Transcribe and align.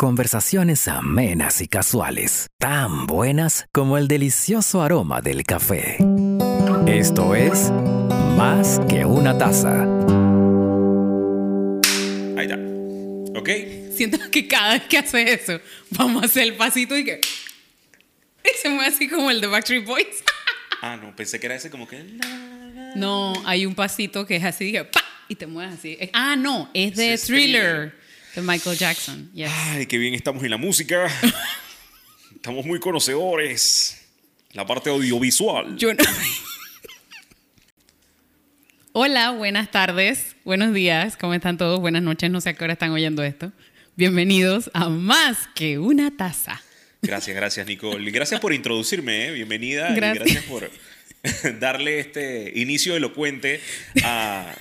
Conversaciones 0.00 0.88
amenas 0.88 1.60
y 1.60 1.68
casuales, 1.68 2.46
tan 2.58 3.06
buenas 3.06 3.66
como 3.70 3.98
el 3.98 4.08
delicioso 4.08 4.80
aroma 4.80 5.20
del 5.20 5.42
café. 5.42 5.98
Esto 6.86 7.34
es 7.34 7.70
Más 8.34 8.80
que 8.88 9.04
una 9.04 9.36
taza. 9.36 9.82
Ahí 12.34 12.46
está. 12.46 12.56
¿Ok? 13.38 13.50
Siento 13.94 14.18
que 14.30 14.48
cada 14.48 14.72
vez 14.72 14.84
que 14.84 14.96
hace 14.96 15.34
eso, 15.34 15.60
vamos 15.90 16.22
a 16.22 16.24
hacer 16.24 16.44
el 16.44 16.54
pasito 16.54 16.96
y 16.96 17.04
que. 17.04 17.20
Y 18.42 18.56
se 18.56 18.70
mueve 18.70 18.86
así 18.86 19.06
como 19.06 19.30
el 19.30 19.42
de 19.42 19.48
Backstreet 19.48 19.84
Boys. 19.84 20.06
Ah, 20.82 20.96
no, 20.96 21.14
pensé 21.14 21.38
que 21.38 21.44
era 21.44 21.56
ese 21.56 21.68
como 21.68 21.86
que. 21.86 22.02
No, 22.96 23.34
hay 23.44 23.66
un 23.66 23.74
pasito 23.74 24.24
que 24.24 24.36
es 24.36 24.44
así, 24.44 24.64
dije, 24.64 24.82
¡pa! 24.86 25.04
y 25.30 25.36
te 25.36 25.46
mueves 25.46 25.74
así. 25.74 25.96
Ah, 26.12 26.36
no, 26.36 26.68
es 26.74 26.96
de 26.96 27.12
es 27.12 27.22
Thriller, 27.22 27.94
de 28.34 28.42
Michael 28.42 28.76
Jackson. 28.76 29.30
Yes. 29.32 29.50
Ay, 29.52 29.86
qué 29.86 29.98
bien 29.98 30.14
estamos 30.14 30.42
en 30.44 30.50
la 30.50 30.56
música. 30.56 31.08
estamos 32.34 32.64
muy 32.64 32.80
conocedores. 32.80 33.96
La 34.52 34.66
parte 34.66 34.90
audiovisual. 34.90 35.76
Yo 35.76 35.94
no. 35.94 36.02
Hola, 38.92 39.30
buenas 39.30 39.70
tardes, 39.70 40.34
buenos 40.44 40.74
días, 40.74 41.16
¿cómo 41.16 41.32
están 41.32 41.56
todos? 41.56 41.78
Buenas 41.78 42.02
noches, 42.02 42.28
no 42.28 42.40
sé 42.40 42.48
a 42.48 42.54
qué 42.54 42.64
hora 42.64 42.72
están 42.72 42.90
oyendo 42.90 43.22
esto. 43.22 43.52
Bienvenidos 43.94 44.68
a 44.74 44.88
Más 44.88 45.48
que 45.54 45.78
una 45.78 46.16
taza. 46.16 46.60
Gracias, 47.00 47.36
gracias, 47.36 47.66
Nicole. 47.68 48.10
Gracias 48.10 48.40
por 48.40 48.52
introducirme, 48.52 49.28
¿eh? 49.28 49.30
bienvenida. 49.30 49.94
Gracias. 49.94 50.26
Y 50.26 50.32
gracias 50.32 50.44
por 50.44 50.70
darle 51.60 52.00
este 52.00 52.52
inicio 52.56 52.96
elocuente 52.96 53.60
a 54.02 54.56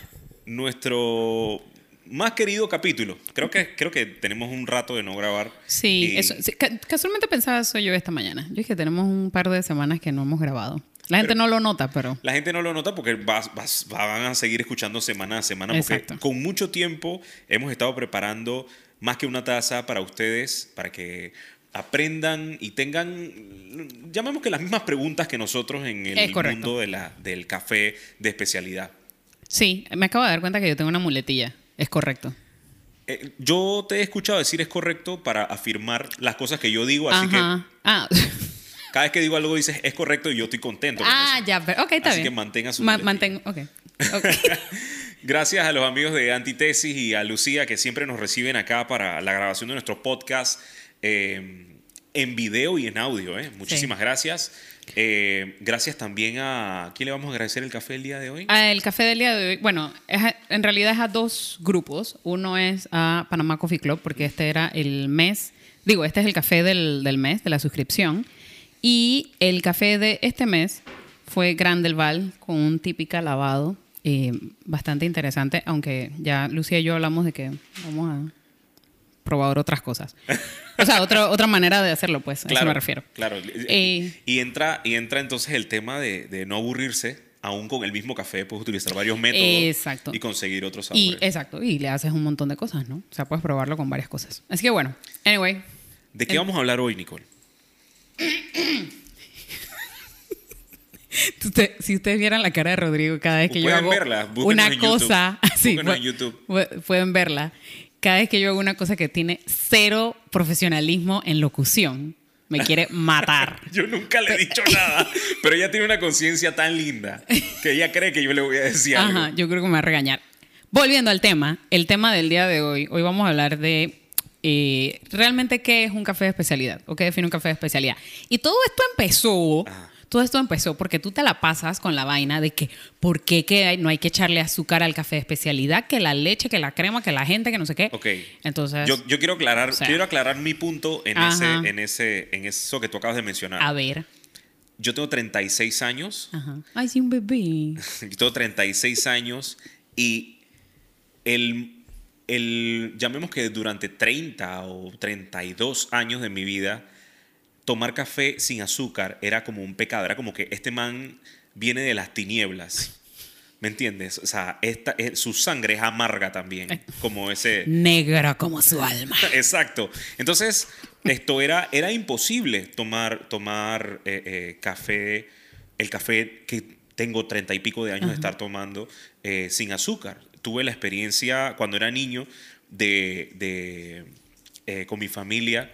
nuestro 0.46 1.63
más 2.09 2.34
querido 2.34 2.68
capítulo. 2.70 3.18
Creo 3.34 3.49
que, 3.49 3.76
creo 3.76 3.91
que 3.91 4.05
tenemos 4.05 4.52
un 4.52 4.68
rato 4.68 4.95
de 4.95 5.04
no 5.04 5.16
grabar. 5.16 5.52
Sí, 5.68 6.12
Y- 6.13 6.18
eso, 6.18 6.35
sí, 6.41 6.52
ca- 6.54 6.77
casualmente 6.88 7.27
pensaba 7.27 7.59
eso 7.59 7.77
yo 7.80 7.94
esta 7.94 8.12
mañana. 8.12 8.45
Yo 8.49 8.55
dije, 8.55 8.76
tenemos 8.76 9.05
un 9.05 9.32
par 9.32 9.49
de 9.49 9.62
semanas 9.63 9.99
que 9.99 10.12
no 10.12 10.24
hemos 10.24 10.40
grabado. 10.40 10.82
La 11.07 11.18
gente 11.18 11.30
Pero- 11.34 11.40
no 11.40 11.48
lo 11.48 11.60
nota, 11.60 11.90
pero... 11.90 12.18
La 12.21 12.34
gente 12.34 12.54
no 12.54 12.62
lo 12.62 12.74
nota 12.74 12.93
porque 12.93 13.15
vas- 13.15 13.49
vas- 13.55 13.85
van 13.90 14.26
a 14.26 14.35
seguir 14.35 14.62
escuchando 14.62 15.02
semana 15.02 15.40
a 15.40 15.41
semana. 15.41 15.74
Porque 15.74 15.93
Exacto. 15.96 16.20
con 16.20 16.41
mucho 16.41 16.70
tiempo 16.70 17.21
hemos 17.48 17.71
estado 17.71 17.96
preparando 17.96 18.68
más 18.99 19.18
que 19.18 19.26
una 19.26 19.43
taza 19.43 19.85
para 19.87 20.02
ustedes, 20.02 20.70
para 20.76 20.91
que 20.91 21.34
aprendan 21.74 22.57
y 22.60 22.71
tengan, 22.71 23.32
llamemos 24.12 24.41
que 24.41 24.49
las 24.49 24.62
mismas 24.62 24.82
preguntas 24.82 25.27
que 25.27 25.37
nosotros 25.37 25.85
en 25.87 26.05
el 26.05 26.34
mundo 26.34 26.80
de 26.80 26.87
la, 26.87 27.13
del 27.21 27.48
café 27.48 27.96
de 28.20 28.30
especialidad. 28.30 28.91
Sí, 29.48 29.85
me 29.96 30.07
acabo 30.07 30.24
de 30.26 30.32
dar 30.32 30.41
cuenta 30.41 30.60
que 30.60 30.68
yo 30.68 30.76
tengo 30.76 30.90
una 30.90 30.99
muletilla. 30.99 31.55
Es 31.80 31.90
correcto. 31.90 32.34
Eh, 33.08 33.32
yo 33.40 33.85
te 33.90 33.96
he 33.98 34.02
escuchado 34.04 34.38
decir 34.38 34.62
es 34.62 34.68
correcto 34.68 35.24
para 35.24 35.44
afirmar 35.46 36.10
las 36.20 36.36
cosas 36.36 36.60
que 36.60 36.70
yo 36.71 36.86
digo, 36.86 37.10
así 37.10 37.26
Ajá. 37.26 37.66
Ah, 37.84 38.08
que 38.12 38.18
cada 38.94 39.04
vez 39.05 39.12
que 39.12 39.21
digo 39.21 39.36
algo 39.36 39.55
dices 39.55 39.80
es 39.82 39.94
correcto 39.96 40.30
y 40.30 40.36
yo 40.38 40.44
estoy 40.44 40.60
contento. 40.60 41.04
con 41.04 41.12
ah 41.12 41.38
eso. 41.38 41.46
ya, 41.48 41.66
pero, 41.66 41.84
ok, 41.84 41.91
está 41.94 42.10
Así 42.10 42.20
bien. 42.21 42.32
que 42.34 42.36
mantenga 42.36 42.71
su 42.74 42.84
Ma- 42.84 42.98
mantengo, 42.99 43.41
ok. 43.46 43.58
Ok. 44.13 44.26
Gracias 45.24 45.66
a 45.66 45.71
los 45.74 45.84
amigos 45.84 46.13
de 46.13 46.32
Antitesis 46.32 46.96
y 46.96 47.13
a 47.13 47.24
Lucía 47.24 47.66
que 47.66 47.77
siempre 47.77 48.05
nos 48.05 48.20
reciben 48.20 48.55
acá 48.55 48.88
para 48.88 49.20
la 49.21 49.34
grabación 49.34 49.68
de 49.70 49.74
nuestro 49.76 50.02
podcast 50.02 50.60
eh, 51.02 51.66
en 52.14 52.36
video 52.36 52.77
y 52.77 52.88
en 52.88 52.98
audio. 52.98 53.38
¿eh? 53.40 53.49
Muchísimas 53.58 53.99
gracias. 53.99 54.52
Eh, 54.95 55.57
gracias 55.62 55.98
también 55.98 56.37
a... 56.40 56.91
¿Quién 56.95 57.05
le 57.05 57.12
vamos 57.12 57.27
a 57.27 57.32
agradecer 57.32 57.63
el 57.63 57.70
café 57.71 57.95
el 57.95 58.04
día 58.04 58.20
de 58.20 58.29
hoy? 58.29 58.45
Ah, 58.49 58.71
el 58.71 58.82
café 58.82 59.04
del 59.04 59.20
día 59.20 59.35
de 59.35 59.49
hoy, 59.49 59.57
bueno, 59.57 59.93
es 60.07 60.23
a- 60.23 60.35
en 60.49 60.63
realidad 60.63 60.91
es 60.93 60.99
a 60.99 61.07
dos 61.07 61.57
grupos. 61.62 62.18
Uno 62.23 62.57
es 62.57 62.87
a 62.91 63.27
Panamá 63.29 63.57
Coffee 63.57 63.79
Club, 63.79 63.99
porque 64.03 64.25
este 64.25 64.50
era 64.50 64.68
el 64.73 65.07
mes, 65.09 65.53
digo, 65.85 66.06
este 66.06 66.19
es 66.22 66.25
el 66.25 66.34
café 66.34 66.63
del, 66.63 67.03
del 67.03 67.18
mes, 67.18 67.44
de 67.44 67.50
la 67.50 67.59
suscripción. 67.59 68.25
Y 68.81 69.31
el 69.40 69.62
café 69.62 69.97
de 69.97 70.19
este 70.22 70.46
mes 70.46 70.81
fue 71.28 71.53
Gran 71.53 71.84
del 71.84 71.96
Val, 71.96 72.34
con 72.40 72.56
un 72.56 72.79
típica 72.79 73.22
lavado, 73.22 73.75
eh, 74.03 74.31
bastante 74.66 75.06
interesante, 75.06 75.62
aunque 75.66 76.12
ya 76.18 76.47
Lucía 76.47 76.80
y 76.80 76.84
yo 76.84 76.96
hablamos 76.96 77.25
de 77.25 77.34
que 77.34 77.52
vamos 77.85 78.09
a 78.09 78.39
probar 79.24 79.57
otras 79.59 79.81
cosas. 79.81 80.16
O 80.78 80.85
sea, 80.85 81.02
otra, 81.02 81.30
otra 81.30 81.47
manera 81.47 81.81
de 81.84 81.91
hacerlo, 81.91 82.22
pues, 82.22 82.46
a 82.46 82.50
eso 82.50 82.66
me 82.66 82.74
refiero. 82.74 83.03
Claro. 83.13 83.38
Eh, 83.46 84.13
y, 84.25 84.40
entra, 84.40 84.81
y 84.84 84.96
entra 84.96 85.19
entonces 85.19 85.53
el 85.53 85.68
tema 85.68 86.00
de, 86.00 86.25
de 86.28 86.46
no 86.46 86.56
aburrirse. 86.57 87.28
Aún 87.41 87.69
con 87.69 87.85
el 87.85 87.94
mismo 87.94 88.16
café 88.16 88.46
puedes 88.46 88.63
utilizar 88.63 88.94
varios 88.94 89.18
métodos 89.18 89.46
Exacto. 89.47 90.12
y 90.13 90.19
conseguir 90.19 90.66
otros 90.66 90.88
sabores. 90.88 91.06
Y 91.06 91.18
exacto, 91.22 91.63
y 91.63 91.79
le 91.79 91.88
haces 91.88 92.12
un 92.12 92.22
montón 92.22 92.50
de 92.50 92.58
cosas, 92.58 92.90
¿no? 92.90 92.97
O 92.97 93.16
sea, 93.16 93.24
puedes 93.24 93.41
probarlo 93.41 93.78
con 93.78 93.90
varias 93.90 94.09
cosas. 94.09 94.44
Así 94.50 94.63
que 94.63 94.69
bueno, 94.69 94.94
anyway, 95.24 95.62
¿De 96.13 96.28
qué 96.28 96.38
vamos 96.38 96.53
a 96.56 96.59
hablar 96.59 96.81
hoy, 96.81 96.97
Nicole? 96.97 97.24
usted- 101.46 101.75
si 101.79 101.96
ustedes 101.96 102.19
vieran 102.19 102.41
la 102.41 102.52
cara 102.52 102.72
de 102.72 102.75
Rodrigo 102.75 103.19
cada 103.19 103.38
vez 103.40 103.52
que 103.52 103.62
yo 103.62 103.74
hago 103.74 103.90
verla, 103.90 104.28
una 104.35 104.78
cosa, 104.78 105.40
así, 105.41 105.75
Búsquenos 105.75 105.96
en 105.96 106.02
YouTube. 106.03 106.84
pueden 106.85 107.13
verla. 107.13 107.52
Cada 108.00 108.18
vez 108.18 108.30
que 108.30 108.40
yo 108.40 108.50
hago 108.50 108.60
una 108.60 108.76
cosa 108.76 108.96
que 108.96 109.10
tiene 109.10 109.42
cero 109.46 110.16
profesionalismo 110.32 111.22
en 111.26 111.42
locución, 111.42 112.16
me 112.48 112.60
quiere 112.60 112.88
matar. 112.92 113.60
Yo 113.72 113.88
nunca 113.88 114.22
le 114.22 114.36
he 114.36 114.38
dicho 114.38 114.62
nada, 114.74 115.08
pero 115.44 115.56
ella 115.56 115.70
tiene 115.70 115.86
una 115.86 116.00
conciencia 116.00 116.56
tan 116.56 116.78
linda 116.78 117.24
que 117.62 117.72
ella 117.72 117.92
cree 117.92 118.12
que 118.12 118.24
yo 118.24 118.34
le 118.34 118.42
voy 118.42 118.58
a 118.58 118.62
decir 118.62 118.98
algo. 118.98 119.20
Ajá, 119.20 119.32
yo 119.36 119.48
creo 119.50 119.62
que 119.62 119.68
me 119.68 119.74
va 119.74 119.80
a 119.80 119.84
regañar. 119.84 120.22
Volviendo 120.72 121.12
al 121.12 121.20
tema, 121.20 121.58
el 121.72 121.88
tema 121.88 122.14
del 122.14 122.30
día 122.30 122.48
de 122.48 122.62
hoy, 122.62 122.88
hoy 122.92 123.02
vamos 123.02 123.26
a 123.26 123.30
hablar 123.30 123.58
de 123.58 124.00
eh, 124.44 125.02
realmente 125.12 125.62
qué 125.62 125.84
es 125.84 125.92
un 125.92 126.04
café 126.04 126.26
de 126.26 126.30
especialidad 126.30 126.82
o 126.86 126.96
qué 126.96 127.06
define 127.06 127.28
un 127.28 127.32
café 127.32 127.50
de 127.50 127.54
especialidad. 127.54 127.98
Y 128.30 128.38
todo 128.38 128.56
esto 128.66 128.84
empezó, 128.92 129.68
Ajá. 129.68 129.89
Todo 130.09 130.22
esto 130.24 130.40
empezó 130.40 130.75
porque 130.75 131.00
tú 131.00 131.12
te 131.12 131.22
la 131.24 131.40
pasas 131.40 131.80
con 131.80 131.96
la 131.96 132.03
vaina 132.03 132.42
de 132.42 132.50
que 132.52 132.70
por 133.00 133.22
qué 133.22 133.46
que 133.46 133.78
no 133.78 133.90
hay 133.90 134.00
que 134.00 134.08
echarle 134.09 134.40
azúcar 134.40 134.81
al 134.84 134.94
café 134.96 135.18
de 135.18 135.20
especialidad, 135.22 135.88
que 135.88 136.00
la 136.00 136.14
leche, 136.16 136.50
que 136.50 136.59
la 136.59 136.72
crema, 136.72 137.02
que 137.03 137.12
la 137.12 137.25
gente, 137.25 137.52
que 137.52 137.58
no 137.59 137.66
sé 137.66 137.75
qué. 137.75 137.90
Ok. 137.92 138.08
Entonces, 138.44 138.88
Yo, 138.88 138.96
yo 139.08 139.20
quiero 139.20 139.36
aclarar, 139.36 139.70
o 139.70 139.74
sea- 139.74 139.88
quiero 139.88 140.03
aclarar 140.03 140.36
mi 140.38 140.53
punto 140.56 141.03
en 141.06 141.18
ese, 141.20 141.46
en 141.46 141.80
ese, 141.80 142.28
en 142.31 142.46
eso 142.46 142.80
que 142.81 142.90
tú 142.90 142.97
acabas 142.97 143.16
de 143.16 143.22
mencionar. 143.22 143.62
a 143.62 143.72
ver. 143.72 144.06
Yo 144.81 144.94
tengo 144.94 145.09
36 145.09 145.81
años. 145.81 146.30
Ajá. 146.31 146.59
Ay, 146.74 146.88
sí, 146.88 147.02
un 147.02 147.09
bebé. 147.09 147.76
Yo 148.02 148.18
tengo 148.18 148.31
36 148.31 149.08
años 149.08 149.58
y 149.96 150.40
el, 151.26 151.84
el, 152.28 152.94
llamemos 152.97 153.30
que 153.30 153.50
durante 153.50 153.90
30 153.90 154.62
o 154.66 154.91
32 154.97 155.90
años 155.91 156.22
de 156.22 156.30
mi 156.30 156.46
vida, 156.46 156.86
tomar 157.69 157.94
café 157.94 158.40
sin 158.40 158.63
azúcar 158.63 159.19
era 159.22 159.44
como 159.44 159.62
un 159.62 159.75
pecado, 159.75 160.03
era 160.03 160.16
como 160.16 160.34
que 160.34 160.47
este 160.50 160.72
man 160.72 161.19
viene 161.53 161.81
de 161.81 161.94
las 161.94 162.16
tinieblas. 162.16 163.00
¿Me 163.59 163.68
entiendes? 163.68 164.18
O 164.18 164.25
sea, 164.25 164.57
esta, 164.63 164.96
eh, 164.97 165.16
su 165.16 165.34
sangre 165.34 165.75
es 165.75 165.81
amarga 165.84 166.31
también, 166.31 166.81
como 167.00 167.29
ese... 167.29 167.66
Negra 167.68 168.40
como 168.40 168.63
su 168.63 168.81
alma. 168.81 169.16
Exacto. 169.34 169.91
Entonces, 170.18 170.68
esto 171.03 171.41
era, 171.41 171.69
era 171.72 171.91
imposible 171.91 172.62
tomar, 172.62 173.29
tomar 173.29 174.02
eh, 174.03 174.24
eh, 174.25 174.58
café, 174.59 175.29
el 175.78 175.91
café 175.91 176.46
que 176.47 176.63
tengo 176.96 177.28
treinta 177.28 177.53
y 177.53 177.59
pico 177.59 177.85
de 177.85 177.94
años 177.94 178.09
de 178.09 178.16
estar 178.16 178.35
tomando 178.35 178.88
eh, 179.22 179.50
sin 179.52 179.74
azúcar. 179.74 180.22
Tuve 180.41 180.63
la 180.63 180.72
experiencia 180.72 181.53
cuando 181.56 181.78
era 181.78 181.91
niño 181.91 182.25
de, 182.72 183.31
de, 183.35 184.06
eh, 184.66 184.88
con 184.88 184.97
mi 184.97 185.08
familia, 185.08 185.72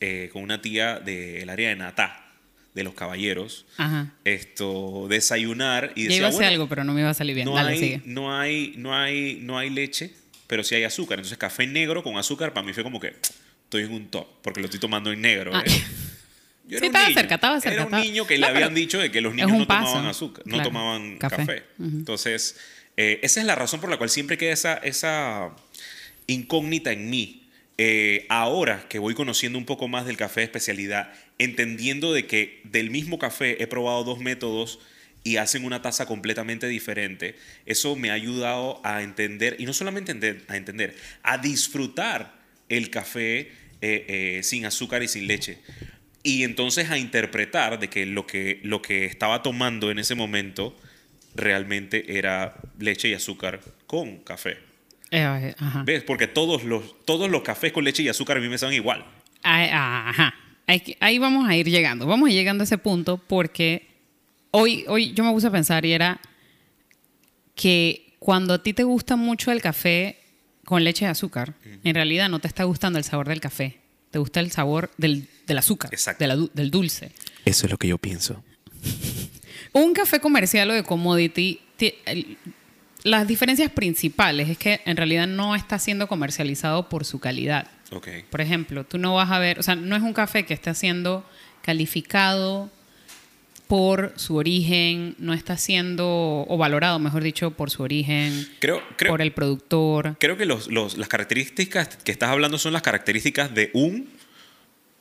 eh, 0.00 0.30
con 0.32 0.42
una 0.42 0.60
tía 0.62 0.98
del 0.98 1.48
área 1.50 1.68
de 1.70 1.76
Natá, 1.76 2.26
de 2.74 2.84
los 2.84 2.94
caballeros, 2.94 3.66
Ajá. 3.76 4.12
esto, 4.24 5.06
desayunar 5.08 5.92
y 5.96 6.04
decía, 6.04 6.16
iba 6.18 6.26
a 6.26 6.28
hacer 6.30 6.38
"Bueno, 6.38 6.52
algo, 6.52 6.68
pero 6.68 6.84
no 6.84 6.94
me 6.94 7.00
iba 7.00 7.10
a 7.10 7.14
salir 7.14 7.34
bien. 7.34 7.46
no 7.46 7.54
Dale, 7.54 7.72
hay, 7.72 7.78
sigue. 7.78 8.00
no 8.04 8.36
hay, 8.38 8.74
no 8.76 8.94
hay, 8.96 9.38
no 9.42 9.58
hay 9.58 9.70
leche, 9.70 10.12
pero 10.46 10.62
sí 10.64 10.74
hay 10.76 10.84
azúcar. 10.84 11.18
Entonces 11.18 11.36
café 11.38 11.66
negro 11.66 12.02
con 12.02 12.16
azúcar 12.16 12.52
para 12.52 12.66
mí 12.66 12.72
fue 12.72 12.82
como 12.82 13.00
que 13.00 13.08
estoy 13.64 13.82
en 13.84 13.92
un 13.92 14.08
top 14.08 14.26
porque 14.42 14.60
lo 14.60 14.66
estoy 14.66 14.80
tomando 14.80 15.12
en 15.12 15.20
negro. 15.20 15.52
Ah. 15.54 15.62
¿eh? 15.66 15.70
Yo 16.68 16.78
Sí, 16.78 16.86
estaba 16.86 17.06
cerca, 17.12 17.34
estaba 17.34 17.60
cerca, 17.60 17.82
Era 17.82 17.96
un 17.96 18.00
niño 18.00 18.26
que 18.28 18.38
No, 18.38 18.46
le 18.46 18.52
habían 18.52 18.72
dicho 18.74 18.98
de 19.00 19.10
que 19.10 19.20
los 19.20 19.34
niños 19.34 19.50
no 19.50 19.66
tomaban 19.66 19.84
paso. 20.04 20.08
azúcar, 20.08 20.46
no 20.46 20.54
Claro. 20.54 20.68
tomaban 20.70 21.18
Café. 21.18 21.36
café. 21.38 21.62
Entonces, 21.80 22.56
eh, 22.96 23.18
esa 23.24 23.40
es 23.40 23.46
la 23.46 23.56
razón 23.56 23.80
por 23.80 23.90
la 23.90 23.96
cual 23.96 24.08
siempre 24.08 24.38
queda 24.38 24.52
esa, 24.52 24.74
esa 24.74 25.50
incógnita 26.28 26.92
en 26.92 27.10
mí. 27.10 27.39
Eh, 27.82 28.26
ahora 28.28 28.84
que 28.90 28.98
voy 28.98 29.14
conociendo 29.14 29.56
un 29.56 29.64
poco 29.64 29.88
más 29.88 30.04
del 30.04 30.18
café 30.18 30.40
de 30.40 30.44
especialidad, 30.44 31.14
entendiendo 31.38 32.12
de 32.12 32.26
que 32.26 32.60
del 32.64 32.90
mismo 32.90 33.18
café 33.18 33.62
he 33.62 33.66
probado 33.66 34.04
dos 34.04 34.18
métodos 34.18 34.80
y 35.24 35.38
hacen 35.38 35.64
una 35.64 35.80
taza 35.80 36.04
completamente 36.04 36.66
diferente, 36.68 37.36
eso 37.64 37.96
me 37.96 38.10
ha 38.10 38.12
ayudado 38.12 38.82
a 38.84 39.00
entender, 39.00 39.56
y 39.58 39.64
no 39.64 39.72
solamente 39.72 40.12
a 40.46 40.56
entender, 40.58 40.94
a 41.22 41.38
disfrutar 41.38 42.34
el 42.68 42.90
café 42.90 43.48
eh, 43.48 43.48
eh, 43.80 44.40
sin 44.42 44.66
azúcar 44.66 45.02
y 45.02 45.08
sin 45.08 45.26
leche. 45.26 45.56
Y 46.22 46.44
entonces 46.44 46.90
a 46.90 46.98
interpretar 46.98 47.80
de 47.80 47.88
que 47.88 48.04
lo 48.04 48.26
que, 48.26 48.60
lo 48.62 48.82
que 48.82 49.06
estaba 49.06 49.42
tomando 49.42 49.90
en 49.90 49.98
ese 49.98 50.14
momento 50.14 50.76
realmente 51.34 52.18
era 52.18 52.56
leche 52.78 53.08
y 53.08 53.14
azúcar 53.14 53.60
con 53.86 54.18
café. 54.18 54.69
Eh, 55.10 55.54
ajá. 55.58 55.82
¿Ves? 55.84 56.04
Porque 56.04 56.26
todos 56.26 56.64
los, 56.64 57.04
todos 57.04 57.30
los 57.30 57.42
cafés 57.42 57.72
con 57.72 57.84
leche 57.84 58.02
y 58.02 58.08
azúcar 58.08 58.36
a 58.36 58.40
mí 58.40 58.48
me 58.48 58.58
saben 58.58 58.74
igual. 58.76 59.04
Ajá. 59.42 60.34
Ahí, 60.66 60.96
ahí 61.00 61.18
vamos 61.18 61.48
a 61.48 61.56
ir 61.56 61.68
llegando. 61.68 62.06
Vamos 62.06 62.28
a 62.28 62.30
ir 62.30 62.36
llegando 62.38 62.62
a 62.62 62.64
ese 62.64 62.78
punto 62.78 63.18
porque 63.18 63.88
hoy, 64.52 64.84
hoy 64.88 65.12
yo 65.14 65.24
me 65.24 65.32
puse 65.32 65.48
a 65.48 65.50
pensar 65.50 65.84
y 65.84 65.92
era 65.92 66.20
que 67.54 68.14
cuando 68.18 68.54
a 68.54 68.62
ti 68.62 68.72
te 68.72 68.84
gusta 68.84 69.16
mucho 69.16 69.50
el 69.50 69.60
café 69.60 70.18
con 70.64 70.84
leche 70.84 71.04
y 71.04 71.08
azúcar, 71.08 71.54
en 71.82 71.94
realidad 71.94 72.28
no 72.28 72.38
te 72.38 72.46
está 72.46 72.64
gustando 72.64 72.98
el 72.98 73.04
sabor 73.04 73.28
del 73.28 73.40
café. 73.40 73.78
Te 74.10 74.18
gusta 74.18 74.40
el 74.40 74.50
sabor 74.50 74.90
del, 74.96 75.28
del 75.46 75.58
azúcar, 75.58 75.92
Exacto. 75.92 76.22
de 76.24 76.28
la 76.28 76.36
del 76.52 76.70
dulce. 76.70 77.12
Eso 77.44 77.66
es 77.66 77.72
lo 77.72 77.78
que 77.78 77.88
yo 77.88 77.98
pienso. 77.98 78.42
Un 79.72 79.92
café 79.94 80.20
comercial 80.20 80.70
o 80.70 80.74
de 80.74 80.82
commodity, 80.82 81.60
las 83.04 83.26
diferencias 83.26 83.70
principales 83.70 84.48
es 84.48 84.58
que 84.58 84.80
en 84.84 84.96
realidad 84.96 85.26
no 85.26 85.54
está 85.54 85.78
siendo 85.78 86.06
comercializado 86.08 86.88
por 86.88 87.04
su 87.04 87.18
calidad. 87.20 87.66
Ok. 87.92 88.08
Por 88.30 88.40
ejemplo, 88.40 88.84
tú 88.84 88.98
no 88.98 89.14
vas 89.14 89.30
a 89.30 89.38
ver, 89.38 89.58
o 89.58 89.62
sea, 89.62 89.74
no 89.76 89.96
es 89.96 90.02
un 90.02 90.12
café 90.12 90.44
que 90.44 90.54
está 90.54 90.74
siendo 90.74 91.24
calificado 91.62 92.70
por 93.66 94.12
su 94.16 94.34
origen, 94.36 95.14
no 95.18 95.32
está 95.32 95.56
siendo, 95.56 96.44
o 96.48 96.56
valorado, 96.58 96.98
mejor 96.98 97.22
dicho, 97.22 97.52
por 97.52 97.70
su 97.70 97.84
origen, 97.84 98.48
Creo, 98.58 98.82
creo, 98.96 99.12
por 99.12 99.22
el 99.22 99.32
productor. 99.32 100.16
creo 100.18 100.36
que 100.36 100.44
los, 100.44 100.66
los- 100.66 100.98
las 100.98 101.06
características 101.08 101.88
que 101.96 102.10
estás 102.10 102.30
hablando 102.30 102.58
son 102.58 102.72
las 102.72 102.82
características 102.82 103.54
de 103.54 103.70
un, 103.72 104.08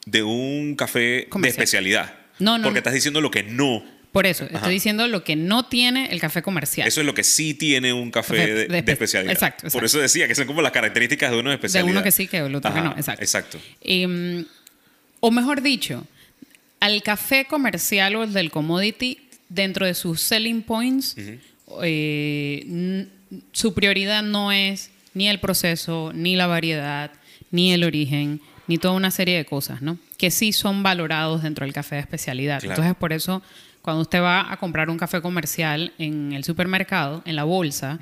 de 0.06 0.22
un 0.24 0.76
café 0.76 1.26
Comercial. 1.30 1.42
de 1.42 1.64
especialidad. 1.64 2.14
No, 2.38 2.58
no, 2.60 2.66
Porque 2.66 2.76
no. 2.76 2.78
estás 2.78 2.94
diciendo 2.94 3.22
lo 3.22 3.32
que 3.32 3.42
no. 3.44 3.84
Por 4.12 4.26
eso, 4.26 4.46
Ajá. 4.46 4.56
estoy 4.58 4.74
diciendo 4.74 5.08
lo 5.08 5.24
que 5.24 5.36
no 5.36 5.66
tiene 5.68 6.08
el 6.12 6.20
café 6.20 6.42
comercial. 6.42 6.88
Eso 6.88 7.02
es 7.02 7.06
lo 7.06 7.14
que 7.14 7.24
sí 7.24 7.54
tiene 7.54 7.94
un 7.94 8.10
café 8.10 8.38
Café 8.38 8.48
de, 8.48 8.54
de 8.54 8.68
de 8.68 8.80
espe- 8.86 8.92
especialidad. 8.94 9.32
exacto, 9.34 9.68
exacto. 9.68 9.78
Por 9.78 9.86
eso 9.86 10.00
decía 10.00 10.28
que 10.28 10.34
son 10.36 10.48
como 10.48 10.62
las 10.64 10.72
características 10.72 11.30
de 11.32 11.38
uno 11.38 11.50
de 11.52 11.56
de 11.56 11.56
especialidad. 11.58 11.92
uno 11.96 12.04
que 12.04 12.12
sí, 12.12 12.28
que 12.28 12.38
el 12.38 12.56
otro 12.56 12.74
que 12.74 12.82
no. 12.82 12.92
Exacto. 12.98 13.22
Exacto. 13.24 13.60
Em, 13.82 14.46
o 15.20 15.30
mejor 15.32 15.62
dicho, 15.62 16.08
al 16.80 17.04
café 17.04 17.46
comercial 17.46 18.16
o 18.16 18.24
el 18.24 18.34
del 18.34 18.50
commodity, 18.50 19.20
dentro 19.50 19.86
de 19.86 19.94
sus 19.94 20.22
selling 20.22 20.64
points, 20.64 21.16
eh, 21.84 23.06
su 23.52 23.74
prioridad 23.74 24.24
no 24.24 24.52
es 24.52 24.90
ni 25.14 25.28
el 25.28 25.40
proceso, 25.40 26.12
ni 26.16 26.36
la 26.36 26.48
variedad, 26.48 27.12
ni 27.52 27.74
el 27.74 27.84
origen, 27.84 28.42
ni 28.68 28.78
toda 28.78 28.94
una 28.94 29.12
serie 29.12 29.38
de 29.38 29.46
cosas, 29.46 29.82
¿no? 29.82 29.98
Que 30.18 30.32
sí 30.32 30.54
son 30.54 30.84
valorados 30.84 31.44
dentro 31.44 31.66
del 31.66 31.74
café 31.74 31.96
de 31.96 32.02
especialidad. 32.02 32.60
Claro. 32.60 32.74
Entonces, 32.76 32.96
por 33.00 33.14
eso, 33.14 33.42
cuando 33.90 34.02
usted 34.04 34.22
va 34.22 34.52
a 34.52 34.58
comprar 34.58 34.90
un 34.90 34.98
café 34.98 35.20
comercial 35.22 35.94
en 35.98 36.32
el 36.34 36.44
supermercado, 36.44 37.22
en 37.26 37.36
la 37.36 37.44
bolsa, 37.44 38.00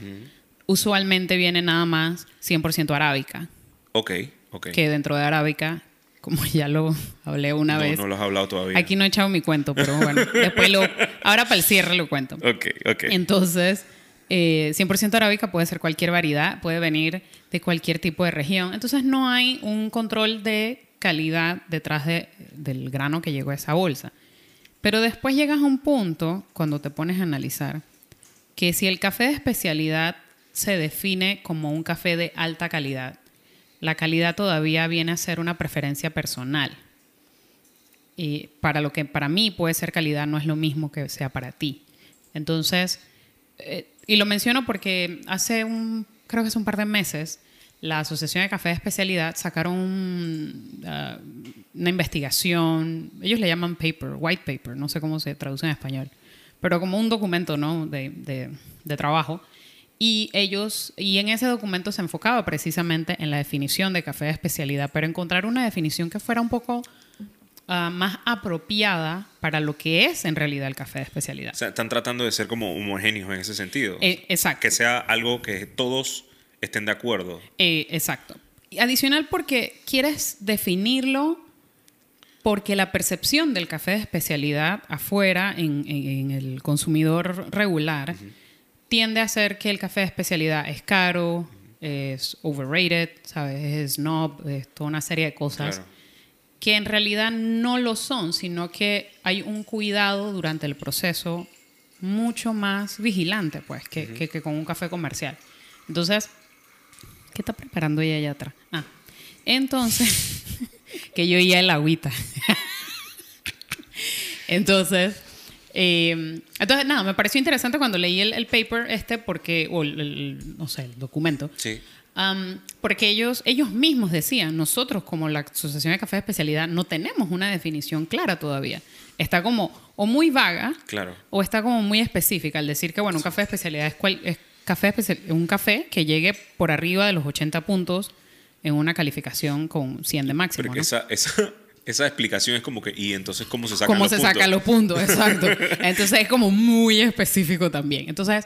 usualmente 0.66 1.38
viene 1.38 1.62
nada 1.62 1.86
más 1.86 2.28
100% 2.44 2.94
arábica 2.94 3.48
Ok, 3.94 4.12
ok. 4.52 4.68
que 4.72 4.90
dentro 4.90 5.16
de 5.16 5.24
Arábica, 5.24 5.82
como 6.22 6.44
ya 6.54 6.68
lo 6.68 6.96
hablé 7.26 7.54
una 7.54 7.76
no, 7.76 7.80
vez, 7.80 7.98
no 7.98 8.08
lo 8.08 8.16
has 8.16 8.22
hablado 8.22 8.48
todavía. 8.48 8.78
aquí 8.78 8.96
no 8.96 9.04
he 9.04 9.08
echado 9.08 9.30
mi 9.30 9.42
cuento, 9.42 9.74
pero 9.74 9.98
bueno, 9.98 10.22
después 10.34 10.70
lo, 10.70 10.82
ahora 11.24 11.44
para 11.46 11.56
el 11.56 11.64
cierre 11.64 11.96
lo 11.96 12.08
cuento. 12.10 12.36
Ok, 12.36 12.66
ok. 12.86 13.04
Entonces, 13.10 13.86
eh, 14.30 14.74
100% 14.76 15.14
arábica 15.16 15.52
puede 15.52 15.66
ser 15.66 15.80
cualquier 15.80 16.12
variedad, 16.12 16.60
puede 16.62 16.80
venir 16.80 17.24
de 17.50 17.62
cualquier 17.62 18.00
tipo 18.00 18.26
de 18.26 18.32
región. 18.32 18.74
Entonces, 18.74 19.04
no 19.06 19.30
hay 19.30 19.60
un 19.62 19.90
control 19.90 20.44
de 20.44 20.84
calidad 21.00 21.62
detrás 21.70 22.06
de- 22.06 22.28
del 22.52 22.90
grano 22.90 23.22
que 23.22 23.32
llegó 23.32 23.52
a 23.52 23.56
esa 23.56 23.74
bolsa. 23.74 24.12
Pero 24.82 25.02
después 25.02 25.36
llegas 25.36 25.60
a 25.60 25.66
un 25.66 25.80
punto, 25.80 26.44
cuando 26.54 26.80
te 26.80 26.90
pones 26.90 27.20
a 27.20 27.24
analizar, 27.24 27.82
que 28.56 28.74
si 28.74 28.88
el 28.88 29.00
café 29.00 29.26
de 29.26 29.34
especialidad 29.34 30.18
se 30.54 30.78
define 30.78 31.42
como 31.44 31.72
un 31.72 31.84
café 31.84 32.18
de 32.18 32.32
alta 32.36 32.70
calidad, 32.70 33.20
la 33.80 33.96
calidad 33.96 34.36
todavía 34.36 34.88
viene 34.88 35.12
a 35.12 35.18
ser 35.18 35.40
una 35.40 35.58
preferencia 35.58 36.10
personal. 36.10 36.76
Y 38.16 38.50
para 38.62 38.82
lo 38.82 38.92
que 38.92 39.06
para 39.06 39.30
mí 39.30 39.52
puede 39.52 39.76
ser 39.76 39.92
calidad 39.92 40.26
no 40.26 40.38
es 40.38 40.46
lo 40.46 40.56
mismo 40.56 40.92
que 40.92 41.08
sea 41.10 41.30
para 41.30 41.52
ti. 41.52 41.84
Entonces, 42.34 43.00
eh, 43.60 43.88
y 44.08 44.16
lo 44.16 44.26
menciono 44.26 44.66
porque 44.66 45.22
hace 45.28 45.64
un, 45.64 46.08
creo 46.26 46.44
que 46.44 46.48
hace 46.48 46.58
un 46.58 46.66
par 46.66 46.78
de 46.78 46.86
meses, 46.86 47.40
la 47.82 48.00
Asociación 48.00 48.44
de 48.44 48.50
Café 48.50 48.70
de 48.70 48.76
Especialidad 48.76 49.36
sacaron 49.36 49.74
un, 49.74 50.84
ah, 50.86 51.18
una 51.74 51.90
investigación, 51.90 53.12
ellos 53.22 53.40
le 53.40 53.48
llaman 53.48 53.76
paper, 53.76 54.12
white 54.18 54.44
paper, 54.46 54.76
no 54.76 54.90
sé 54.90 55.00
cómo 55.00 55.20
se 55.20 55.36
traduce 55.36 55.66
en 55.66 55.72
español, 55.72 56.10
pero 56.60 56.80
como 56.80 56.98
un 57.00 57.10
documento 57.10 57.56
¿no? 57.58 57.86
de, 57.86 58.10
de- 58.10 58.50
de 58.84 58.98
trabajo. 58.98 59.42
Y 60.00 60.30
ellos, 60.34 60.94
y 60.96 61.18
en 61.18 61.30
ese 61.30 61.48
documento 61.48 61.92
se 61.92 62.02
enfocaba 62.04 62.46
precisamente 62.46 63.16
en 63.20 63.32
la 63.32 63.38
definición 63.38 63.94
de 63.94 64.04
café 64.04 64.26
de 64.26 64.32
especialidad, 64.32 64.92
pero 64.94 65.08
encontrar 65.08 65.46
una 65.48 65.66
definición 65.66 66.10
que 66.12 66.20
fuera 66.20 66.40
un 66.40 66.50
poco 66.50 66.84
ah, 67.68 67.90
más 67.92 68.20
apropiada 68.26 69.28
para 69.40 69.60
lo 69.60 69.76
que 69.76 70.06
es 70.06 70.24
en 70.26 70.36
realidad 70.36 70.68
el 70.68 70.76
café 70.76 71.00
de 71.00 71.04
especialidad. 71.06 71.54
O 71.54 71.58
sea, 71.58 71.70
están 71.70 71.90
tratando 71.90 72.26
de 72.26 72.32
ser 72.32 72.46
como 72.48 72.76
homogéneos 72.76 73.32
en 73.34 73.40
ese 73.40 73.56
sentido. 73.56 73.98
Eh, 74.02 74.24
exacto. 74.30 74.60
que 74.62 74.72
sea 74.72 75.00
algo 75.00 75.42
que 75.42 75.66
todos 75.66 76.26
estén 76.62 76.86
de 76.86 76.92
acuerdo. 76.92 77.40
Eh, 77.58 77.88
exacto. 77.90 78.36
Y 78.70 78.80
adicional 78.80 79.28
porque 79.30 79.80
quieres 79.86 80.38
definirlo 80.42 81.40
porque 82.44 82.76
la 82.76 82.92
percepción 82.92 83.54
del 83.54 83.68
café 83.68 83.92
de 83.92 83.98
especialidad 83.98 84.84
afuera, 84.88 85.54
en, 85.58 85.84
en- 85.88 86.10
en 86.10 86.32
el 86.32 86.62
consumidor 86.64 87.48
regular, 87.52 88.16
tiende 88.88 89.20
a 89.20 89.28
ser 89.28 89.58
que 89.58 89.70
el 89.70 89.80
café 89.80 90.02
de 90.02 90.06
especialidad 90.06 90.68
es 90.70 90.82
caro, 90.82 91.50
es 91.82 92.38
overrated, 92.44 93.10
¿sabes? 93.24 93.62
Es 93.64 93.94
snob, 93.96 94.48
es 94.48 94.68
toda 94.74 94.88
una 94.88 95.02
serie 95.02 95.26
de 95.26 95.34
cosas 95.34 95.76
Claro. 95.76 95.92
que 96.60 96.76
en 96.76 96.86
realidad 96.86 97.32
no 97.32 97.78
lo 97.80 97.96
son, 97.98 98.32
sino 98.34 98.72
que 98.72 99.12
hay 99.24 99.42
un 99.42 99.64
cuidado 99.64 100.32
durante 100.32 100.66
el 100.66 100.76
proceso 100.76 101.48
mucho 102.00 102.54
más 102.54 103.00
vigilante, 103.00 103.62
pues, 103.66 103.88
que, 103.90 104.14
que- 104.14 104.30
que 104.30 104.42
con 104.42 104.54
un 104.56 104.64
café 104.66 104.88
comercial. 104.90 105.38
Entonces, 105.90 106.30
¿qué 107.38 107.42
está 107.44 107.54
preparando 107.54 108.02
ella 108.02 108.18
allá 108.18 108.32
atrás? 108.32 108.54
Ah, 108.72 108.84
entonces, 109.46 110.44
que 111.16 111.28
yo 111.28 111.38
ya 111.40 111.60
el 111.60 111.70
agüita. 111.70 112.12
entonces, 114.48 115.22
eh, 115.74 116.42
entonces, 116.60 116.86
nada, 116.88 117.04
me 117.04 117.14
pareció 117.14 117.38
interesante 117.40 117.78
cuando 117.78 117.98
leí 117.98 118.20
el, 118.22 118.34
el 118.34 118.48
paper 118.48 118.90
este, 118.90 119.18
porque, 119.20 119.68
o 119.72 119.84
el- 119.84 120.00
el- 120.00 120.58
no 120.58 120.68
sé, 120.68 120.86
el 120.86 120.98
documento, 120.98 121.50
Sí. 121.58 121.80
Am, 122.20 122.60
porque 122.82 123.08
ellos, 123.10 123.44
ellos 123.46 123.70
mismos 123.70 124.12
decían, 124.12 124.58
nosotros 124.58 125.04
como 125.04 125.30
la 125.30 125.42
Asociación 125.42 125.94
de 125.94 126.00
Café 126.00 126.16
de 126.16 126.22
Especialidad 126.22 126.68
no 126.68 126.84
tenemos 126.84 127.30
una 127.30 127.52
definición 127.52 128.08
clara 128.08 128.40
todavía. 128.40 128.82
Está 129.20 129.44
como 129.44 129.72
o 129.96 130.08
muy 130.08 130.32
vaga 130.32 130.74
Claro. 130.88 131.16
o 131.30 131.44
está 131.44 131.62
como 131.62 131.84
muy 131.84 132.00
específica 132.00 132.58
al 132.58 132.66
decir 132.66 132.92
que 132.92 133.02
bueno, 133.02 133.20
un 133.20 133.24
café 133.24 133.42
de 133.42 133.44
especialidad 133.44 133.86
es, 133.86 133.94
cual- 133.94 134.20
es 134.24 134.40
café 134.68 134.90
especial- 134.90 135.20
un 135.32 135.48
café 135.48 135.88
que 135.90 136.06
llegue 136.06 136.36
por 136.58 136.70
arriba 136.72 137.08
de 137.08 137.14
los 137.14 137.26
80 137.26 137.62
puntos 137.62 138.12
en 138.64 138.74
una 138.74 138.94
calificación 138.94 139.68
con 139.68 140.04
100 140.04 140.28
de 140.28 140.34
máximo. 140.34 140.64
Porque 140.66 140.78
¿no? 140.80 140.82
esa, 140.82 141.06
esa, 141.10 141.32
esa 141.86 142.06
explicación 142.06 142.58
es 142.58 142.62
como 142.62 142.82
que, 142.82 142.94
¿y 142.96 143.14
entonces 143.14 143.48
cómo 143.48 143.68
se 143.68 143.76
sacan 143.78 143.88
cómo 143.88 144.04
los 144.06 144.10
se 144.12 144.18
puntos? 144.18 144.34
sacan 144.34 144.52
los 144.52 144.62
puntos, 144.64 145.02
exacto. 145.10 145.48
Entonces 145.82 146.20
es 146.22 146.28
como 146.28 146.52
muy 146.52 147.00
específico 147.02 147.72
también. 147.72 148.10
Entonces, 148.10 148.46